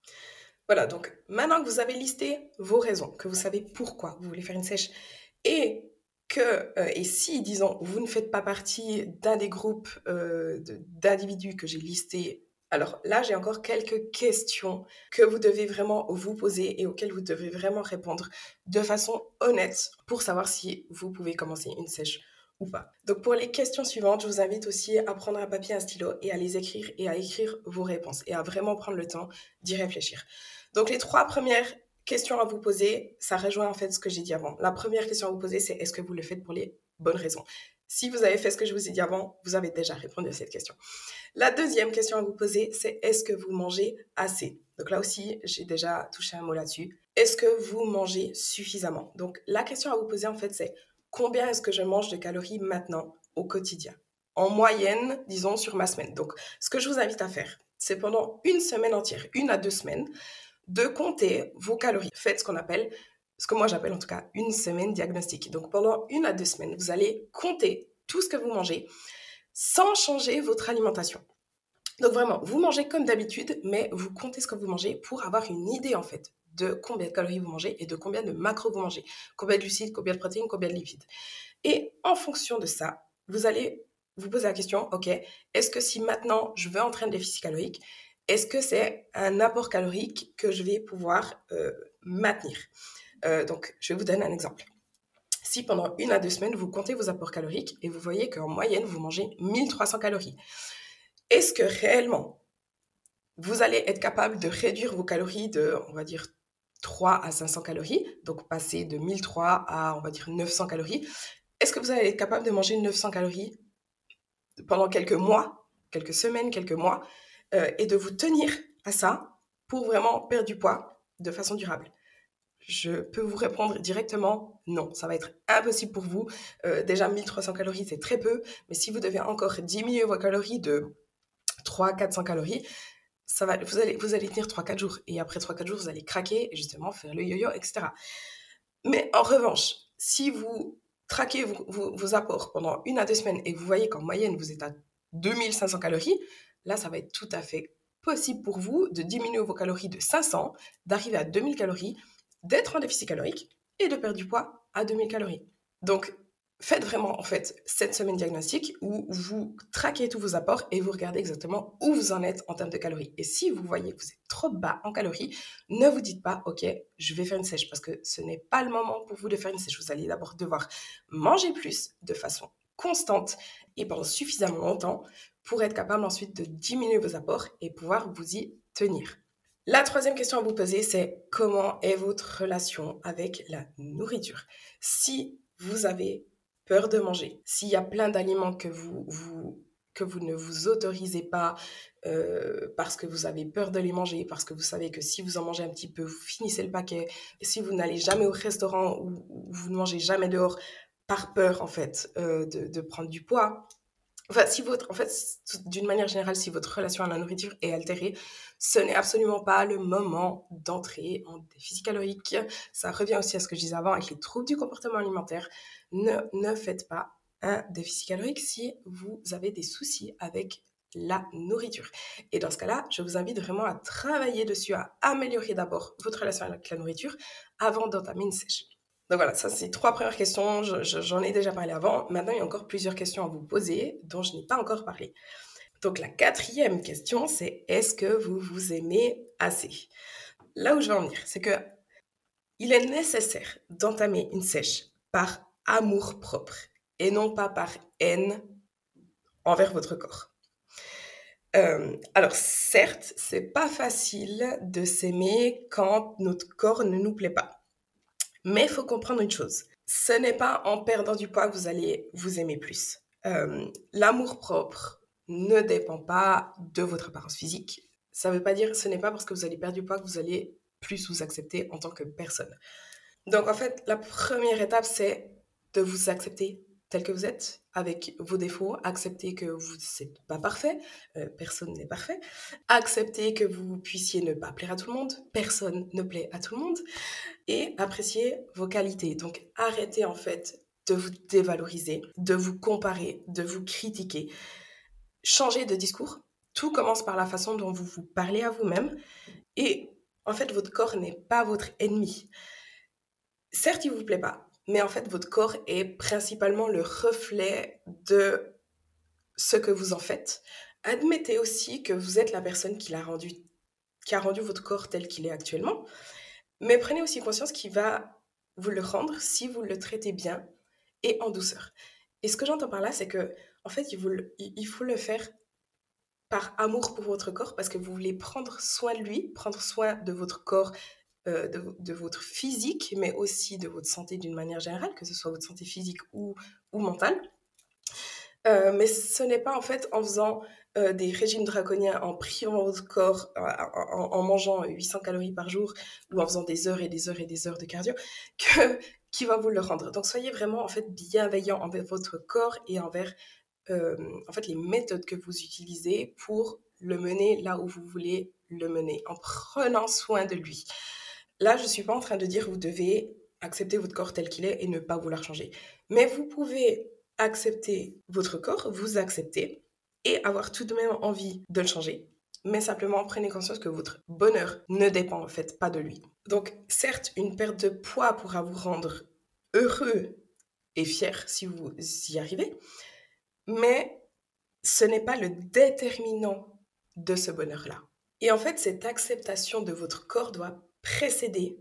[0.67, 4.43] Voilà, donc maintenant que vous avez listé vos raisons, que vous savez pourquoi vous voulez
[4.43, 4.91] faire une sèche
[5.45, 5.93] et
[6.29, 6.41] que,
[6.79, 11.67] euh, et si, disons, vous ne faites pas partie d'un des groupes euh, d'individus que
[11.67, 16.87] j'ai listés alors là, j'ai encore quelques questions que vous devez vraiment vous poser et
[16.87, 18.31] auxquelles vous devez vraiment répondre
[18.67, 22.21] de façon honnête pour savoir si vous pouvez commencer une sèche
[22.61, 22.91] ou pas.
[23.05, 26.15] Donc pour les questions suivantes, je vous invite aussi à prendre un papier, un stylo
[26.23, 29.29] et à les écrire et à écrire vos réponses et à vraiment prendre le temps
[29.63, 30.25] d'y réfléchir.
[30.73, 31.71] Donc les trois premières
[32.07, 34.57] questions à vous poser, ça rejoint en fait ce que j'ai dit avant.
[34.61, 37.17] La première question à vous poser, c'est est-ce que vous le faites pour les bonnes
[37.17, 37.45] raisons?
[37.95, 40.31] Si vous avez fait ce que je vous ai dit avant, vous avez déjà répondu
[40.31, 40.75] à cette question.
[41.35, 44.59] La deuxième question à vous poser, c'est est-ce que vous mangez assez?
[44.79, 46.99] Donc là aussi, j'ai déjà touché un mot là-dessus.
[47.17, 49.13] Est-ce que vous mangez suffisamment?
[49.17, 50.73] Donc la question à vous poser en fait, c'est
[51.11, 53.95] combien est-ce que je mange de calories maintenant au quotidien?
[54.37, 56.15] En moyenne, disons sur ma semaine.
[56.15, 59.59] Donc ce que je vous invite à faire, c'est pendant une semaine entière, une à
[59.59, 60.09] deux semaines,
[60.67, 62.09] de compter vos calories.
[62.15, 62.91] Faites ce qu'on appelle
[63.43, 65.51] ce que moi j'appelle en tout cas une semaine diagnostique.
[65.51, 68.89] Donc pendant une à deux semaines, vous allez compter tout ce que vous mangez
[69.53, 71.21] sans changer votre alimentation.
[71.99, 75.51] Donc vraiment, vous mangez comme d'habitude, mais vous comptez ce que vous mangez pour avoir
[75.51, 78.71] une idée en fait de combien de calories vous mangez et de combien de macros
[78.71, 79.05] vous mangez.
[79.37, 81.03] Combien de glucides, combien de protéines, combien de lipides.
[81.65, 83.83] Et en fonction de ça, vous allez
[84.19, 85.09] vous poser la question, OK,
[85.53, 87.81] est-ce que si maintenant je veux entrer en déficit calorique,
[88.29, 92.57] est-ce que c'est un apport calorique que je vais pouvoir euh, maintenir?
[93.25, 94.65] Euh, Donc, je vous donner un exemple.
[95.43, 98.49] Si pendant une à deux semaines, vous comptez vos apports caloriques et vous voyez qu'en
[98.49, 100.37] moyenne, vous mangez 1300 calories,
[101.31, 102.43] est-ce que réellement,
[103.37, 106.27] vous allez être capable de réduire vos calories de, on va dire,
[106.83, 111.07] 3 à 500 calories, donc passer de 1003 à, on va dire, 900 calories.
[111.61, 113.59] Est-ce que vous allez être capable de manger 900 calories
[114.69, 117.03] pendant quelques mois, quelques semaines, quelques mois,
[117.55, 118.53] euh, et de vous tenir
[118.85, 121.91] à ça pour vraiment perdre du poids de façon durable?
[122.67, 126.29] Je peux vous répondre directement non, ça va être impossible pour vous.
[126.65, 130.61] Euh, déjà 1300 calories, c'est très peu, mais si vous devez encore diminuer vos calories
[130.61, 130.95] de
[131.65, 132.67] 300-400 calories,
[133.41, 134.99] vous, allez, tenir 3-4 jours.
[135.07, 137.87] Et après 3-4 jours, vous allez craquer et justement faire le yo-yo, etc.
[138.85, 143.65] Mais en revanche, si vous traquez vos, apports pendant une à deux semaines et vous
[143.65, 144.73] voyez qu'en moyenne, vous êtes à
[145.13, 146.19] 2500 calories,
[146.65, 150.01] là, ça va être tout à fait possible pour vous de diminuer vos calories de
[150.01, 150.53] 500,
[150.87, 151.97] d'arriver à 2000 calories,
[152.43, 155.43] d'être en déficit calorique et de perdre du poids à 2000 calories.
[155.83, 156.15] Donc,
[156.63, 160.93] faites vraiment en fait cette semaine diagnostique où vous traquez tous vos apports et vous
[160.93, 163.13] regardez exactement où vous en êtes en termes de calories.
[163.19, 165.37] Et si vous voyez que vous êtes trop bas en calories,
[165.69, 166.65] ne vous dites pas OK,
[166.99, 169.37] je vais faire une sèche parce que ce n'est pas le moment pour vous de
[169.37, 169.79] faire une sèche.
[169.81, 170.69] Vous allez d'abord devoir
[171.09, 173.37] manger plus de façon constante
[173.77, 175.03] et pendant suffisamment longtemps
[175.45, 179.22] pour être capable ensuite de diminuer vos apports et pouvoir vous y tenir.
[179.67, 184.43] La troisième question à vous poser, c'est comment est votre relation avec la nourriture?
[184.81, 186.27] Si vous avez
[186.65, 189.63] peur de manger, s'il y a plein d'aliments que vous,
[189.95, 191.55] que vous ne vous autorisez pas
[192.07, 195.23] euh, parce que vous avez peur de les manger, parce que vous savez que si
[195.23, 197.07] vous en mangez un petit peu, vous finissez le paquet,
[197.41, 200.59] si vous n'allez jamais au restaurant ou, vous ne mangez jamais dehors
[201.07, 203.69] par peur en fait euh, de, de prendre du poids,
[204.31, 205.11] Enfin, si votre, en fait,
[205.67, 208.17] d'une manière générale, si votre relation à la nourriture est altérée,
[208.65, 212.37] ce n'est absolument pas le moment d'entrer en déficit calorique.
[212.73, 215.49] Ça revient aussi à ce que je disais avant avec les troubles du comportement alimentaire.
[215.91, 217.09] Ne, faites pas
[217.43, 220.63] un déficit calorique si vous avez des soucis avec
[220.95, 221.91] la nourriture.
[222.31, 226.21] Et dans ce cas-là, je vous invite vraiment à travailler dessus, à améliorer d'abord votre
[226.21, 227.17] relation avec la nourriture
[227.59, 228.67] avant d'entamer une sèche.
[229.11, 230.63] Donc voilà, ça c'est trois premières questions.
[230.63, 232.07] J'en ai déjà parlé avant.
[232.11, 234.85] Maintenant, il y a encore plusieurs questions à vous poser dont je n'ai pas encore
[234.85, 235.15] parlé.
[235.83, 239.89] Donc la quatrième question, c'est est-ce que vous vous aimez assez?
[240.55, 241.57] Là où je veux en venir, c'est que
[242.61, 246.55] il est nécessaire d'entamer une sèche par amour propre
[247.01, 248.41] et non pas par haine
[249.45, 250.31] envers votre corps.
[251.57, 257.65] Euh, alors certes, c'est pas facile de s'aimer quand notre corps ne nous plaît pas.
[258.45, 259.65] Mais il faut comprendre une chose.
[259.87, 263.01] Ce n'est pas en perdant du poids que vous allez vous aimer plus.
[263.27, 265.02] Euh, l'amour propre
[265.33, 267.89] ne dépend pas de votre apparence physique.
[268.13, 269.99] Ça ne veut pas dire, ce n'est pas parce que vous allez perdre du poids
[269.99, 272.55] que vous allez plus vous accepter en tant que personne.
[273.27, 275.31] Donc en fait, la première étape, c'est
[275.75, 280.39] de vous accepter tel que vous êtes, avec vos défauts, accepter que vous n'êtes pas
[280.39, 280.79] parfait,
[281.17, 282.21] euh, personne n'est parfait,
[282.69, 286.39] accepter que vous puissiez ne pas plaire à tout le monde, personne ne plaît à
[286.39, 286.79] tout le monde,
[287.49, 289.15] et apprécier vos qualités.
[289.15, 294.31] Donc arrêtez en fait de vous dévaloriser, de vous comparer, de vous critiquer.
[295.23, 296.21] Changez de discours.
[296.55, 298.97] Tout commence par la façon dont vous vous parlez à vous-même.
[299.57, 299.91] Et
[300.25, 302.29] en fait, votre corps n'est pas votre ennemi.
[303.53, 307.81] Certes, il ne vous plaît pas, mais en fait, votre corps est principalement le reflet
[307.87, 308.55] de
[309.37, 310.43] ce que vous en faites.
[310.85, 313.31] Admettez aussi que vous êtes la personne qui l'a rendu,
[314.05, 315.85] qui a rendu votre corps tel qu'il est actuellement,
[316.61, 318.21] mais prenez aussi conscience qu'il va
[318.57, 320.47] vous le rendre si vous le traitez bien
[321.03, 321.73] et en douceur.
[322.23, 325.29] Et ce que j'entends par là, c'est que en fait, il faut le faire
[326.29, 329.95] par amour pour votre corps parce que vous voulez prendre soin de lui, prendre soin
[329.95, 330.73] de votre corps
[331.29, 335.31] euh, de, votre physique, mais aussi de votre santé d'une manière générale, que ce soit
[335.31, 336.35] votre santé physique ou,
[336.73, 337.21] ou mentale.
[338.49, 340.41] Euh, mais ce n'est pas en fait en faisant
[340.77, 345.75] euh, des régimes draconiens, en privant votre corps, en, mangeant 800 calories par jour
[346.13, 347.95] ou en faisant des heures et des heures et des heures de cardio,
[348.39, 348.81] que,
[349.13, 349.93] qui va vous le rendre.
[349.93, 353.15] Donc soyez vraiment en fait bienveillant envers votre corps et envers
[353.71, 358.69] en fait les méthodes que vous utilisez pour le mener là où vous voulez le
[358.69, 360.65] mener, en prenant soin de lui.
[361.41, 364.13] Là, je ne suis pas en train de dire que vous devez accepter votre corps
[364.13, 365.51] tel qu'il est et ne pas vouloir changer.
[365.91, 369.65] Mais vous pouvez accepter votre corps, vous accepter
[370.05, 372.09] et avoir tout de même envie de le changer.
[372.45, 376.03] Mais simplement prenez conscience que votre bonheur ne dépend en fait pas de lui.
[376.29, 379.05] Donc, certes, une perte de poids pourra vous rendre
[379.55, 380.17] heureux
[380.75, 381.73] et fier si vous
[382.09, 382.57] y arrivez,
[383.47, 384.03] mais
[384.63, 386.61] ce n'est pas le déterminant
[386.97, 387.83] de ce bonheur-là.
[388.21, 391.59] Et en fait, cette acceptation de votre corps doit précéder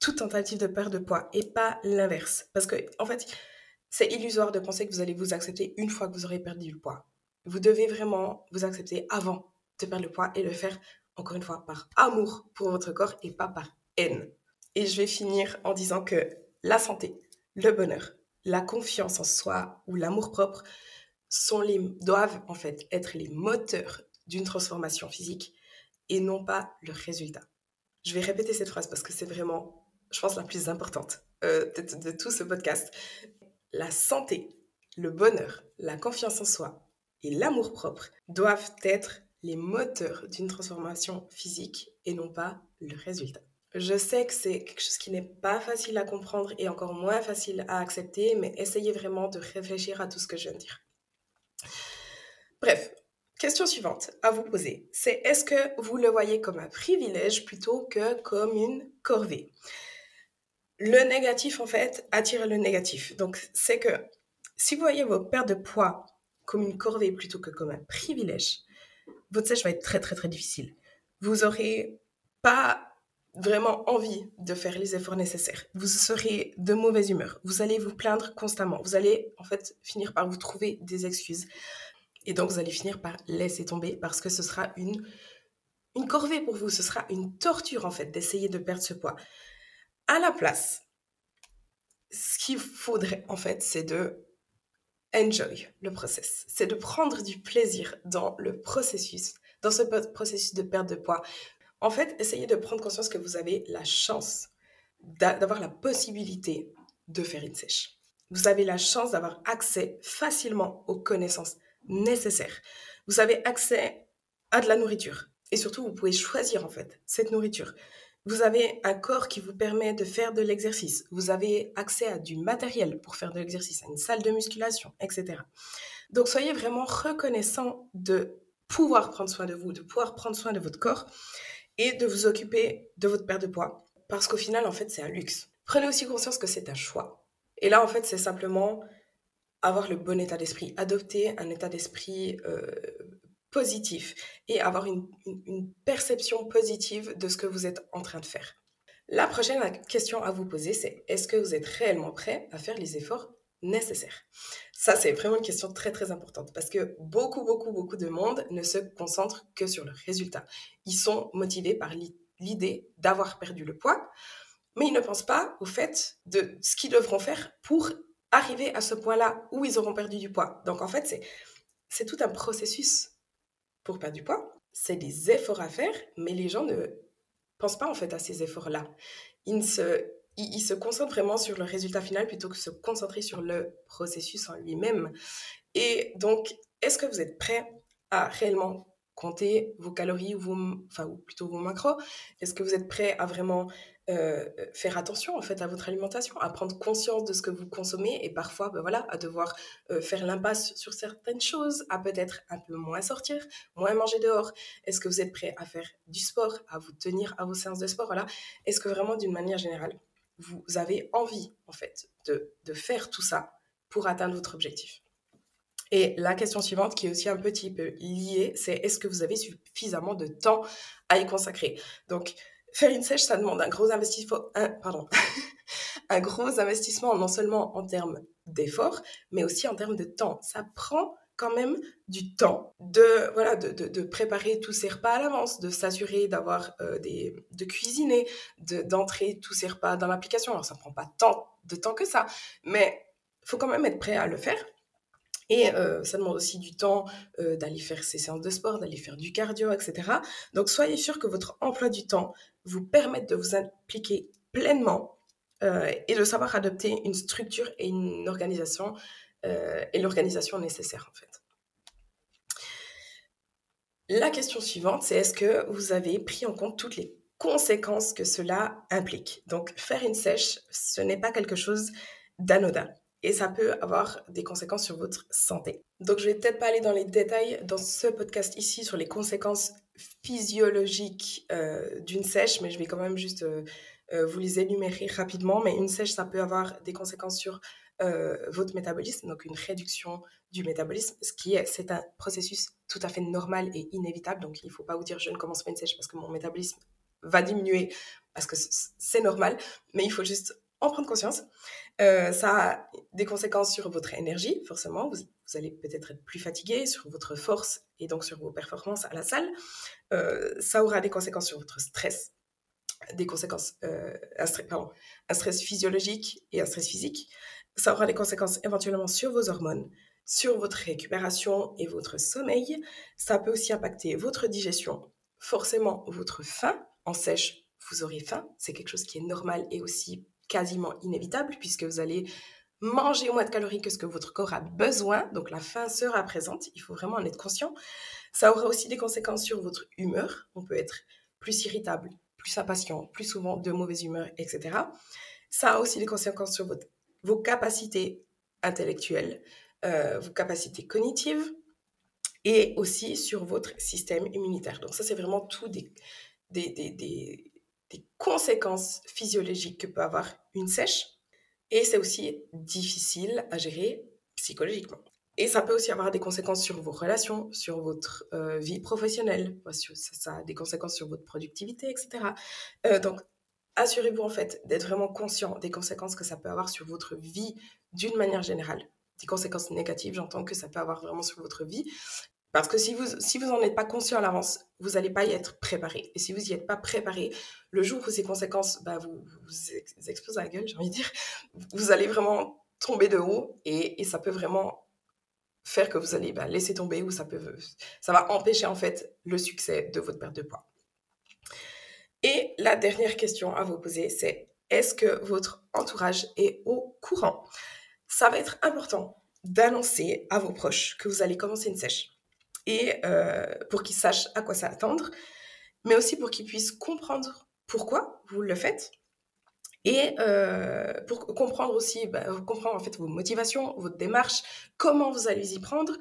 [0.00, 2.48] toute tentative de perte de poids et pas l'inverse.
[2.52, 3.26] Parce que, en fait,
[3.90, 6.70] c'est illusoire de penser que vous allez vous accepter une fois que vous aurez perdu
[6.70, 7.06] le poids.
[7.44, 10.78] Vous devez vraiment vous accepter avant de perdre le poids et le faire,
[11.16, 14.30] encore une fois, par amour pour votre corps et pas par haine.
[14.74, 16.28] Et je vais finir en disant que
[16.62, 17.20] la santé,
[17.54, 18.12] le bonheur,
[18.44, 20.62] la confiance en soi ou l'amour propre
[21.28, 25.54] sont les, doivent en fait être les moteurs d'une transformation physique
[26.08, 27.40] et non pas le résultat.
[28.04, 31.70] Je vais répéter cette phrase parce que c'est vraiment, je pense, la plus importante euh,
[31.76, 32.94] de, tout ce podcast.
[33.72, 34.56] La santé,
[34.96, 36.88] le bonheur, la confiance en soi
[37.22, 43.40] et l'amour propre doivent être les moteurs d'une transformation physique et non pas le résultat.
[43.74, 47.20] Je sais que c'est quelque chose qui n'est pas facile à comprendre et encore moins
[47.20, 50.58] facile à accepter, mais essayez vraiment de réfléchir à tout ce que je viens de
[50.58, 50.80] dire.
[52.62, 52.94] Bref,
[53.36, 57.82] question suivante à vous poser, c'est est-ce que vous le voyez comme un privilège plutôt
[57.86, 59.50] que comme une corvée?
[60.78, 63.16] Le négatif, en fait, attire le négatif.
[63.16, 64.06] Donc, c'est que
[64.56, 66.06] si vous voyez vos pertes de poids
[66.44, 68.60] comme une corvée plutôt que comme un privilège,
[69.32, 70.76] votre sèche va être très, très, très difficile.
[71.20, 72.00] Vous n'aurez
[72.40, 72.93] pas
[73.34, 75.64] vraiment envie de faire les efforts nécessaires.
[75.74, 77.40] Vous serez de mauvaise humeur.
[77.44, 78.80] Vous allez vous plaindre constamment.
[78.82, 81.46] Vous allez en fait finir par vous trouver des excuses.
[82.26, 85.06] Et donc vous allez finir par laisser tomber parce que ce sera une,
[85.96, 86.70] une corvée pour vous.
[86.70, 89.16] Ce sera une torture en fait d'essayer de perdre ce poids.
[90.06, 90.82] À la place,
[92.10, 94.24] ce qu'il faudrait en fait, c'est de
[95.14, 96.44] enjoy le process.
[96.48, 101.22] C'est de prendre du plaisir dans le processus, dans ce processus de perte de poids.
[101.80, 104.48] En fait, essayez de prendre conscience que vous avez la chance
[105.00, 106.72] d'avoir la possibilité
[107.08, 107.98] de faire une sèche.
[108.30, 111.56] Vous avez la chance d'avoir accès facilement aux connaissances
[111.88, 112.60] nécessaires.
[113.06, 114.06] Vous avez accès
[114.50, 115.28] à de la nourriture.
[115.50, 117.74] Et surtout, vous pouvez choisir en fait cette nourriture.
[118.26, 121.04] Vous avez un corps qui vous permet de faire de l'exercice.
[121.10, 124.92] Vous avez accès à du matériel pour faire de l'exercice, à une salle de musculation,
[125.00, 125.42] etc.
[126.10, 130.58] Donc soyez vraiment reconnaissant de pouvoir prendre soin de vous, de pouvoir prendre soin de
[130.58, 131.06] votre corps
[131.78, 133.84] et de vous occuper de votre perte de poids.
[134.08, 135.48] Parce qu'au final, en fait, c'est un luxe.
[135.64, 137.26] Prenez aussi conscience que c'est un choix.
[137.58, 138.82] Et là, en fait, c'est simplement
[139.62, 142.70] avoir le bon état d'esprit, adopter un état d'esprit euh,
[143.50, 144.14] positif
[144.48, 148.56] et avoir une, une, perception positive de ce que vous êtes en train de faire.
[149.08, 152.76] La prochaine question à vous poser, c'est est-ce que vous êtes réellement prêt à faire
[152.76, 153.32] les efforts
[153.64, 154.24] nécessaires
[154.72, 158.46] Ça, c'est vraiment une question très très importante parce que beaucoup, beaucoup, beaucoup de monde
[158.50, 160.44] ne se concentre que sur le résultat.
[160.86, 161.92] Ils sont motivés par
[162.38, 164.10] l'idée d'avoir perdu le poids,
[164.76, 167.90] mais ils ne pensent pas au fait de ce qu'ils devront faire pour
[168.30, 170.62] arriver à ce point-là où ils auront perdu du poids.
[170.66, 171.20] Donc en fait,
[171.88, 173.10] c'est tout un processus
[173.84, 174.60] pour perdre du poids.
[174.72, 176.86] C'est des efforts à faire, mais les gens ne
[177.58, 178.90] pensent pas en fait à ces efforts-là.
[179.46, 180.04] Ils se,
[180.36, 184.48] ils, se concentrent vraiment sur le résultat final plutôt que se concentrer sur le processus
[184.48, 185.12] en lui-même.
[185.74, 187.70] Et donc, est-ce que vous êtes prêt
[188.10, 190.56] à réellement compter vos calories ou, vos,
[191.04, 191.96] ou plutôt vos macros?
[192.40, 193.68] Est-ce que vous êtes prêt à vraiment
[194.10, 194.44] euh,
[194.74, 198.22] faire attention en fait à votre alimentation, à prendre conscience de ce que vous consommez
[198.22, 199.56] et parfois ben voilà, à devoir
[199.90, 203.42] euh, faire l'impasse sur certaines choses, à peut-être un peu moins sortir,
[203.76, 204.52] moins manger dehors?
[204.84, 207.78] Est-ce que vous êtes prêt à faire du sport, à vous tenir à vos séances
[207.78, 208.06] de sport?
[208.06, 208.26] Voilà.
[208.66, 209.98] Est-ce que vraiment d'une manière générale,
[210.38, 213.52] vous avez envie en fait de, de faire tout ça
[213.88, 215.04] pour atteindre votre objectif
[215.90, 219.22] et la question suivante, qui est aussi un petit peu liée, c'est est-ce que vous
[219.22, 220.62] avez suffisamment de temps
[221.08, 221.80] à y consacrer?
[222.08, 222.34] Donc,
[222.72, 224.40] faire une sèche, ça demande un gros investissement,
[224.82, 225.06] pardon,
[226.08, 230.40] un gros investissement non seulement en termes d'effort, mais aussi en termes de temps.
[230.42, 231.76] Ça prend quand même
[232.08, 236.72] du temps de voilà de, de, préparer tous ces repas à l'avance, de s'assurer d'avoir
[236.80, 238.26] euh, des de cuisiner,
[238.58, 240.52] d'entrer tous ces repas dans l'application.
[240.52, 242.26] Alors ça prend pas tant de temps que ça,
[242.64, 243.04] mais
[243.44, 244.62] faut quand même être prêt à le faire.
[245.50, 247.04] Et euh, ça demande aussi du temps
[247.38, 250.10] euh, d'aller faire ses séances de sport, d'aller faire du cardio, etc.
[250.54, 252.32] Donc soyez sûr que votre emploi du temps
[252.64, 255.10] vous permette de vous impliquer pleinement
[256.08, 258.94] et de savoir adopter une structure et une organisation
[259.92, 261.42] et l'organisation nécessaire en fait.
[264.08, 268.24] La question suivante, c'est est-ce que vous avez pris en compte toutes les conséquences que
[268.24, 269.42] cela implique?
[269.46, 271.90] Donc faire une sèche, ce n'est pas quelque chose
[272.38, 272.88] d'anodin
[273.24, 275.82] et ça peut avoir des conséquences sur votre santé.
[275.98, 279.08] Donc je vais peut-être pas aller dans les détails dans ce podcast ici sur les
[279.08, 279.72] conséquences
[280.22, 283.64] physiologiques euh, d'une sèche, mais je vais quand même juste euh,
[284.12, 285.62] euh, vous les énumérer rapidement.
[285.64, 287.62] Mais une sèche, ça peut avoir des conséquences sur
[288.00, 293.08] votre métabolisme, donc une réduction du métabolisme, ce qui est, c'est un processus tout à
[293.08, 294.40] fait normal et inévitable.
[294.40, 296.16] Donc il ne faut pas vous dire je ne commence pas une sèche parce que
[296.16, 296.78] mon métabolisme
[297.22, 297.92] va diminuer,
[298.34, 299.56] parce que c'est normal,
[299.94, 301.42] mais il faut juste en prendre conscience.
[302.00, 305.08] Euh, ça a des conséquences sur votre énergie, forcément.
[305.08, 305.16] Vous,
[305.54, 309.22] allez peut-être être plus fatigué, sur votre force et donc sur vos performances à la
[309.22, 309.48] salle.
[310.12, 312.32] Euh, ça aura des conséquences sur votre stress,
[313.14, 317.30] des conséquences, euh, un stress physiologique et un stress physique.
[317.76, 319.90] Ça aura des conséquences éventuellement sur vos hormones,
[320.24, 322.80] sur votre récupération et votre sommeil.
[323.16, 326.78] Ça peut aussi impacter votre digestion, forcément votre faim.
[327.04, 328.48] En sèche, vous aurez faim.
[328.58, 332.30] C'est quelque chose qui est normal et aussi quasiment inévitable puisque vous allez
[332.80, 335.28] manger moins de calories que ce que votre corps a besoin.
[335.32, 337.74] Donc la faim sera présente, il faut vraiment en être conscient.
[338.32, 340.48] Ça aura aussi des conséquences sur votre humeur.
[340.54, 341.00] On peut être
[341.40, 344.78] plus irritable, plus impatient, plus souvent de mauvaise humeur, etc.
[345.50, 346.86] Ça a aussi des conséquences sur votre,
[347.24, 348.24] vos capacités
[348.62, 349.42] intellectuelles,
[349.84, 351.52] euh, vos capacités cognitives
[352.44, 354.78] et aussi sur votre système immunitaire.
[354.80, 355.92] Donc ça, c'est vraiment tout des,
[356.50, 357.54] des, des
[357.94, 361.06] des conséquences physiologiques que peut avoir une sèche.
[361.70, 364.04] Et c'est aussi difficile à gérer
[364.36, 364.98] psychologiquement.
[365.36, 369.58] Et ça peut aussi avoir des conséquences sur vos relations, sur votre euh, vie professionnelle,
[369.72, 372.24] ça, a des conséquences sur votre productivité, etc.
[372.86, 373.20] Euh, donc,
[373.76, 377.54] assurez-vous en fait d'être vraiment conscient des conséquences que ça peut avoir sur votre vie
[377.92, 378.88] d'une manière générale.
[379.20, 381.84] Des conséquences négatives, j'entends que ça peut avoir vraiment sur votre vie,
[382.54, 385.24] parce que si vous, si vous n'en êtes pas conscient à l'avance, vous n'allez pas
[385.24, 386.12] y être préparé.
[386.14, 387.34] Et si vous n'y êtes pas préparé,
[387.72, 390.94] le jour où ces conséquences bah, vous, vous explosent à la gueule, j'ai envie de
[390.94, 391.10] dire,
[391.72, 394.86] vous allez vraiment tomber de haut et, ça peut vraiment
[395.64, 397.56] faire que vous allez bah, laisser tomber ou ça, peut,
[398.00, 400.64] ça va empêcher en fait le succès de votre perte de poids.
[402.24, 407.44] Et la dernière question à vous poser, c'est est-ce que votre entourage est au courant?
[408.08, 412.12] Ça va être important d'annoncer à vos proches que vous allez commencer une sèche.
[412.66, 415.10] Et euh, pour qu'ils sachent à quoi s'attendre,
[415.84, 418.90] mais aussi pour qu'ils puissent comprendre pourquoi vous le faites.
[419.84, 424.42] Et euh, pour comprendre aussi, bah, comprendre en fait vos motivations, votre démarche,
[424.78, 425.92] comment vous allez y prendre,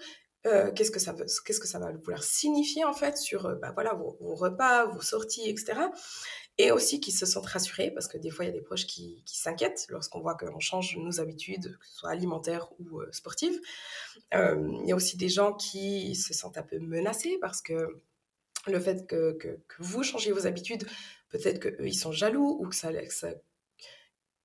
[0.45, 3.71] euh, qu'est-ce que ça veut, qu'est-ce que ça va vouloir signifier en fait sur bah,
[3.73, 5.79] voilà vos, repas, vos sorties, etc.
[6.57, 8.85] Et aussi qu'ils se sentent rassurés parce que des fois il y a des proches
[8.85, 13.09] qui, qui s'inquiètent lorsqu'on voit qu'on change nos habitudes, que ce soit alimentaires ou euh,
[13.11, 13.59] sportives.
[14.33, 18.01] Euh, il y a aussi des gens qui se sentent un peu menacés parce que
[18.67, 20.85] le fait que, vous changiez vos habitudes,
[21.29, 22.91] peut-être qu'eux ils sont jaloux ou que ça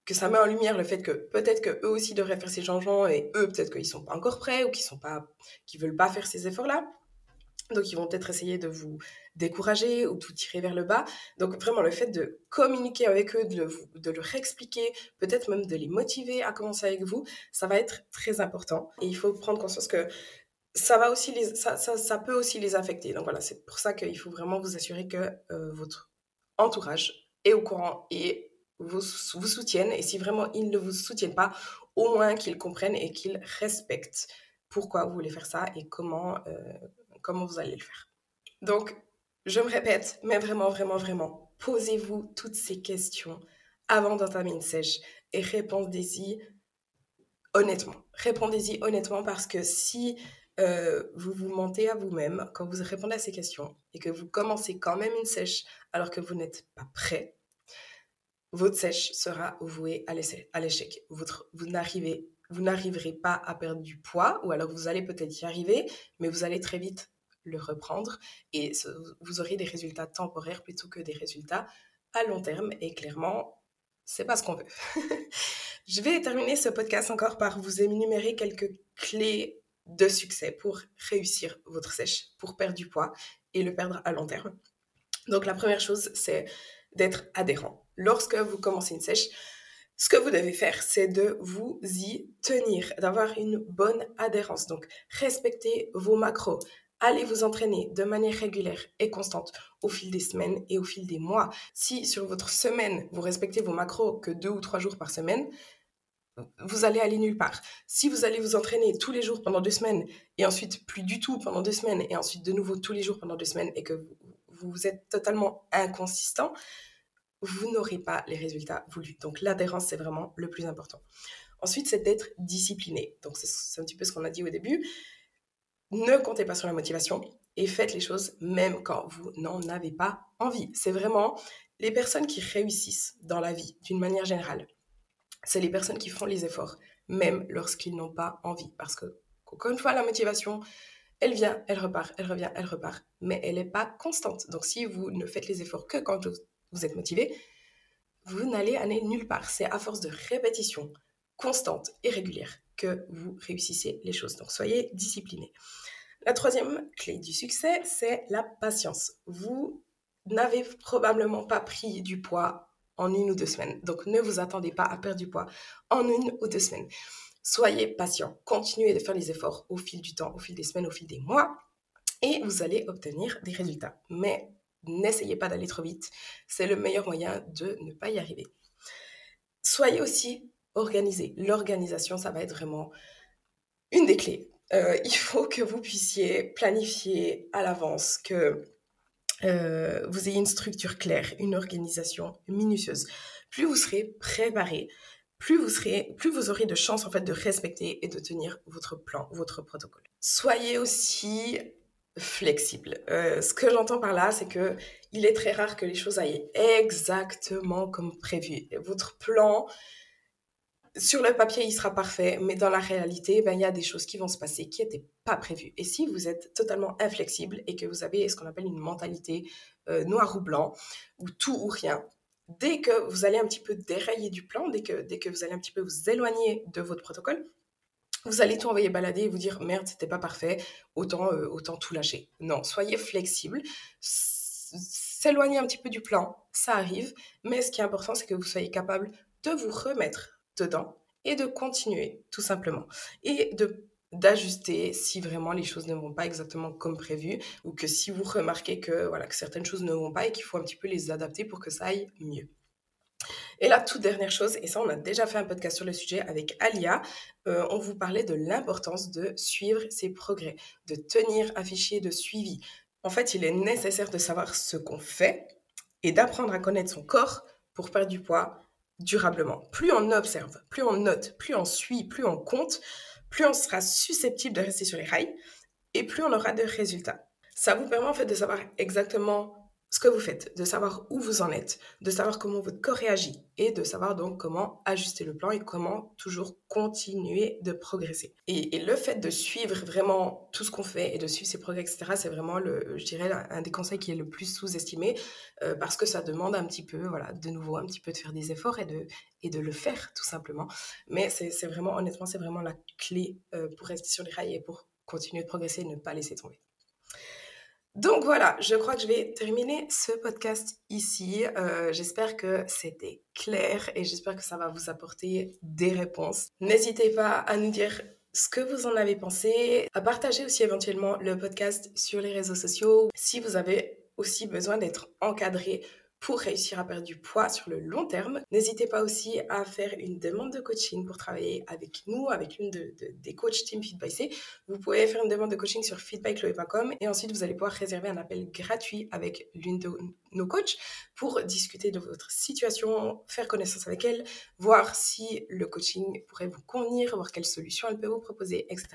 [0.09, 2.63] que ça met en lumière le fait que peut-être que eux aussi devraient faire ces
[2.63, 5.27] changements et eux peut-être qu'ils sont pas encore prêts ou qu'ils sont pas
[5.67, 6.91] qui veulent pas faire ces efforts là
[7.75, 8.97] donc ils vont peut-être essayer de vous
[9.37, 11.05] décourager ou tout tirer vers le bas.
[11.37, 15.77] Donc vraiment le fait de communiquer avec eux de, de leur expliquer peut-être même de
[15.77, 18.91] les motiver à commencer avec vous ça va être très important.
[19.03, 20.09] Et il faut prendre conscience que
[20.75, 23.13] ça va aussi ça, ça peut aussi les affecter.
[23.13, 25.19] Donc voilà c'est pour ça qu'il faut vraiment vous assurer que
[25.51, 26.11] euh, votre
[26.57, 28.48] entourage est au courant et
[28.79, 31.53] vous, soutiennent et si vraiment ils ne vous soutiennent pas,
[31.97, 34.29] au moins qu'ils comprennent et qu'ils respectent
[34.69, 36.79] pourquoi vous voulez faire ça et comment, euh,
[37.23, 38.09] comment vous allez le faire.
[38.63, 38.97] Donc,
[39.47, 43.41] je me répète, mais vraiment, vraiment, vraiment, posez-vous toutes ces questions
[43.89, 45.01] avant d'entamer une sèche
[45.33, 46.41] et répondez-y
[47.55, 47.95] honnêtement.
[48.13, 50.19] Répondez-y honnêtement parce que si
[50.61, 54.27] euh, vous vous mentez à vous-même quand vous répondez à ces questions et que vous
[54.27, 57.38] commencez quand même une sèche alors que vous n'êtes pas prêt,
[58.53, 60.15] votre sèche sera vouée à
[60.61, 61.03] l'échec.
[61.11, 66.29] Vous n'arriverez pas à perdre du poids, ou alors vous allez peut-être y arriver, mais
[66.29, 67.11] vous allez très vite
[67.45, 68.19] le reprendre
[68.53, 68.73] et
[69.21, 71.67] vous aurez des résultats temporaires plutôt que des résultats
[72.15, 72.71] à long terme.
[72.81, 73.63] Et clairement,
[74.05, 74.67] c'est pas ce qu'on veut.
[75.87, 80.81] Je vais terminer ce podcast encore par vous énumérer quelques clés de succès pour
[81.11, 83.13] réussir votre sèche, pour perdre du poids
[83.55, 84.55] et le perdre à long terme.
[85.29, 86.45] Donc la première chose, c'est
[86.93, 87.88] d'être adhérent.
[87.99, 89.29] Lorsque vous commencez une sèche,
[89.97, 94.69] ce que vous devez faire, c'est de vous y tenir, d'avoir une bonne adhérence.
[94.69, 96.61] Donc, respectez vos macros.
[97.01, 101.07] Allez vous entraîner de manière régulière et constante au fil des semaines et au fil
[101.07, 101.51] des mois.
[101.75, 105.51] Si sur votre semaine, vous respectez vos macros que deux ou trois jours par semaine,
[106.65, 107.61] vous allez aller nulle part.
[107.89, 110.07] Si vous allez vous entraîner tous les jours pendant deux semaines
[110.39, 113.19] et ensuite plus du tout pendant deux semaines et ensuite de nouveau tous les jours
[113.19, 114.07] pendant deux semaines et que
[114.49, 116.53] vous êtes totalement inconsistant,
[117.41, 119.17] vous n'aurez pas les résultats voulus.
[119.21, 121.01] Donc l'adhérence, c'est vraiment le plus important.
[121.61, 123.17] Ensuite, c'est d'être discipliné.
[123.23, 124.87] Donc c'est un petit peu ce qu'on a dit au début.
[125.91, 127.21] ne comptez pas sur la motivation
[127.57, 130.71] et faites les choses même quand vous n'en avez pas envie.
[130.75, 131.41] C'est vraiment
[131.81, 134.67] les personnes qui réussissent dans la vie d'une manière générale.
[135.45, 136.77] C'est les personnes qui font les efforts
[137.09, 138.71] même lorsqu'ils n'ont pas envie.
[138.77, 139.07] Parce que,
[139.47, 140.61] encore une fois, la motivation,
[141.21, 144.49] elle vient, elle repart, elle revient, elle repart, mais elle n'est pas constante.
[144.51, 146.19] Donc si vous ne faites les efforts que quand
[146.73, 147.35] vous êtes motivé,
[148.25, 149.49] vous n'allez aller nulle part.
[149.49, 150.93] C'est à force de répétition
[151.37, 154.37] constante et régulière que vous réussissez les choses.
[154.37, 155.53] Donc soyez disciplinés.
[156.27, 159.13] La troisième clé du succès, c'est la patience.
[159.27, 159.83] Vous
[160.27, 163.81] n'avez probablement pas pris du poids en une ou deux semaines.
[163.83, 165.47] Donc ne vous attendez pas à perdre du poids
[165.91, 166.89] en une ou deux semaines.
[167.43, 170.87] Soyez patient, continuez de faire les efforts au fil du temps, au fil des semaines,
[170.87, 171.57] au fil des mois,
[172.21, 173.99] et vous allez obtenir des résultats.
[174.11, 174.53] Mais
[174.85, 176.11] n'essayez pas d'aller trop vite,
[176.47, 178.47] c'est le meilleur moyen de ne pas y arriver.
[179.63, 181.35] Soyez aussi organisé.
[181.37, 182.91] L'organisation, ça va être vraiment
[183.91, 184.51] une des clés.
[184.73, 188.63] Euh, il faut que vous puissiez planifier à l'avance, que
[189.45, 193.07] euh, vous ayez une structure claire, une organisation minutieuse.
[193.51, 194.89] Plus vous serez préparé,
[195.39, 198.59] plus vous serez, plus vous aurez de chances en fait de respecter et de tenir
[198.67, 200.03] votre plan, votre protocole.
[200.21, 201.59] Soyez aussi
[202.19, 202.99] flexible.
[203.11, 204.77] Euh, ce que j'entends par là, c'est que
[205.13, 208.69] il est très rare que les choses aillent exactement comme prévu.
[208.79, 209.67] Votre plan,
[210.97, 213.83] sur le papier, il sera parfait, mais dans la réalité, ben, il y a des
[213.83, 215.73] choses qui vont se passer qui n'étaient pas prévues.
[215.77, 219.49] Et si vous êtes totalement inflexible et que vous avez ce qu'on appelle une mentalité
[219.89, 220.75] euh, noir ou blanc,
[221.19, 222.05] ou tout ou rien,
[222.49, 225.45] dès que vous allez un petit peu dérailler du plan, dès que, dès que vous
[225.45, 227.47] allez un petit peu vous éloigner de votre protocole,
[228.25, 230.59] vous allez tout envoyer balader et vous dire merde, c'était pas parfait,
[230.95, 232.29] autant, euh, autant tout lâcher.
[232.41, 233.63] Non, soyez flexible,
[234.01, 237.15] s'éloigner un petit peu du plan, ça arrive,
[237.45, 239.11] mais ce qui est important, c'est que vous soyez capable
[239.45, 242.87] de vous remettre dedans et de continuer, tout simplement.
[243.23, 247.87] Et de d'ajuster si vraiment les choses ne vont pas exactement comme prévu ou que
[247.87, 250.63] si vous remarquez que, voilà, que certaines choses ne vont pas et qu'il faut un
[250.63, 252.49] petit peu les adapter pour que ça aille mieux.
[253.61, 255.93] Et la toute dernière chose, et ça on a déjà fait un podcast sur le
[255.93, 257.03] sujet avec Alia,
[257.49, 260.57] euh, on vous parlait de l'importance de suivre ses progrès,
[260.87, 262.61] de tenir un fichier de suivi.
[263.03, 265.49] En fait, il est nécessaire de savoir ce qu'on fait
[266.03, 267.45] et d'apprendre à connaître son corps
[267.75, 268.65] pour perdre du poids
[268.99, 269.59] durablement.
[269.73, 272.81] Plus on observe, plus on note, plus on suit, plus on compte,
[273.31, 275.35] plus on sera susceptible de rester sur les rails
[275.95, 277.29] et plus on aura de résultats.
[277.55, 279.58] Ça vous permet en fait de savoir exactement
[279.91, 282.97] ce que vous faites, de savoir où vous en êtes, de savoir comment votre corps
[282.97, 288.35] réagit et de savoir donc comment ajuster le plan et comment toujours continuer de progresser.
[288.47, 291.83] Et, le fait de suivre vraiment tout ce qu'on fait et de suivre ses progrès,
[291.83, 295.19] etc., c'est vraiment, le, je dirais, un des conseils qui est le plus sous-estimé
[295.63, 298.19] euh, parce que ça demande un petit peu, voilà, de nouveau, un petit peu de
[298.19, 299.07] faire des efforts et de,
[299.43, 300.69] et de le faire tout simplement.
[301.09, 304.61] Mais c'est vraiment, honnêtement, c'est vraiment la clé euh, pour rester sur les rails et
[304.61, 306.61] pour continuer de progresser et ne pas laisser tomber.
[307.99, 311.45] Donc voilà, je crois que je vais terminer ce podcast ici.
[311.57, 316.51] Euh, j'espère que c'était clair et j'espère que ça va vous apporter des réponses.
[316.61, 318.01] N'hésitez pas à nous dire
[318.33, 322.55] ce que vous en avez pensé, à partager aussi éventuellement le podcast sur les réseaux
[322.55, 323.11] sociaux.
[323.17, 325.85] Si vous avez aussi besoin d'être encadré
[326.21, 328.41] pour réussir à perdre du poids sur le long terme.
[328.51, 332.71] N'hésitez pas aussi à faire une demande de coaching pour travailler avec nous, avec l'une
[332.71, 334.31] de, des coachs Team Feed by C.
[334.67, 338.09] Vous pouvez faire une demande de coaching sur feedbychloé.com et ensuite vous allez pouvoir réserver
[338.09, 339.91] un appel gratuit avec l'une de
[340.33, 340.77] nos coachs
[341.15, 344.25] pour discuter de votre situation, faire connaissance avec elle,
[344.59, 348.89] voir si le coaching pourrait vous convenir, voir quelles solutions elle peut vous proposer, etc.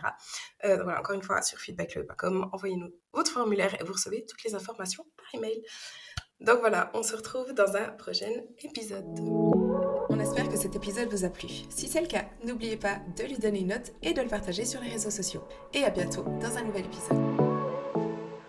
[0.65, 4.55] Euh, voilà, encore une fois, sur feedbychloé.com, envoyez-nous votre formulaire et vous recevez toutes les
[4.55, 5.63] informations par email.
[6.41, 8.31] Donc voilà, on se retrouve dans un prochain
[8.63, 9.05] épisode.
[10.09, 11.47] On espère que cet épisode vous a plu.
[11.69, 14.65] Si c'est le cas, n'oubliez pas de lui donner une note et de le partager
[14.65, 15.43] sur les réseaux sociaux.
[15.73, 17.32] Et à bientôt dans un nouvel épisode.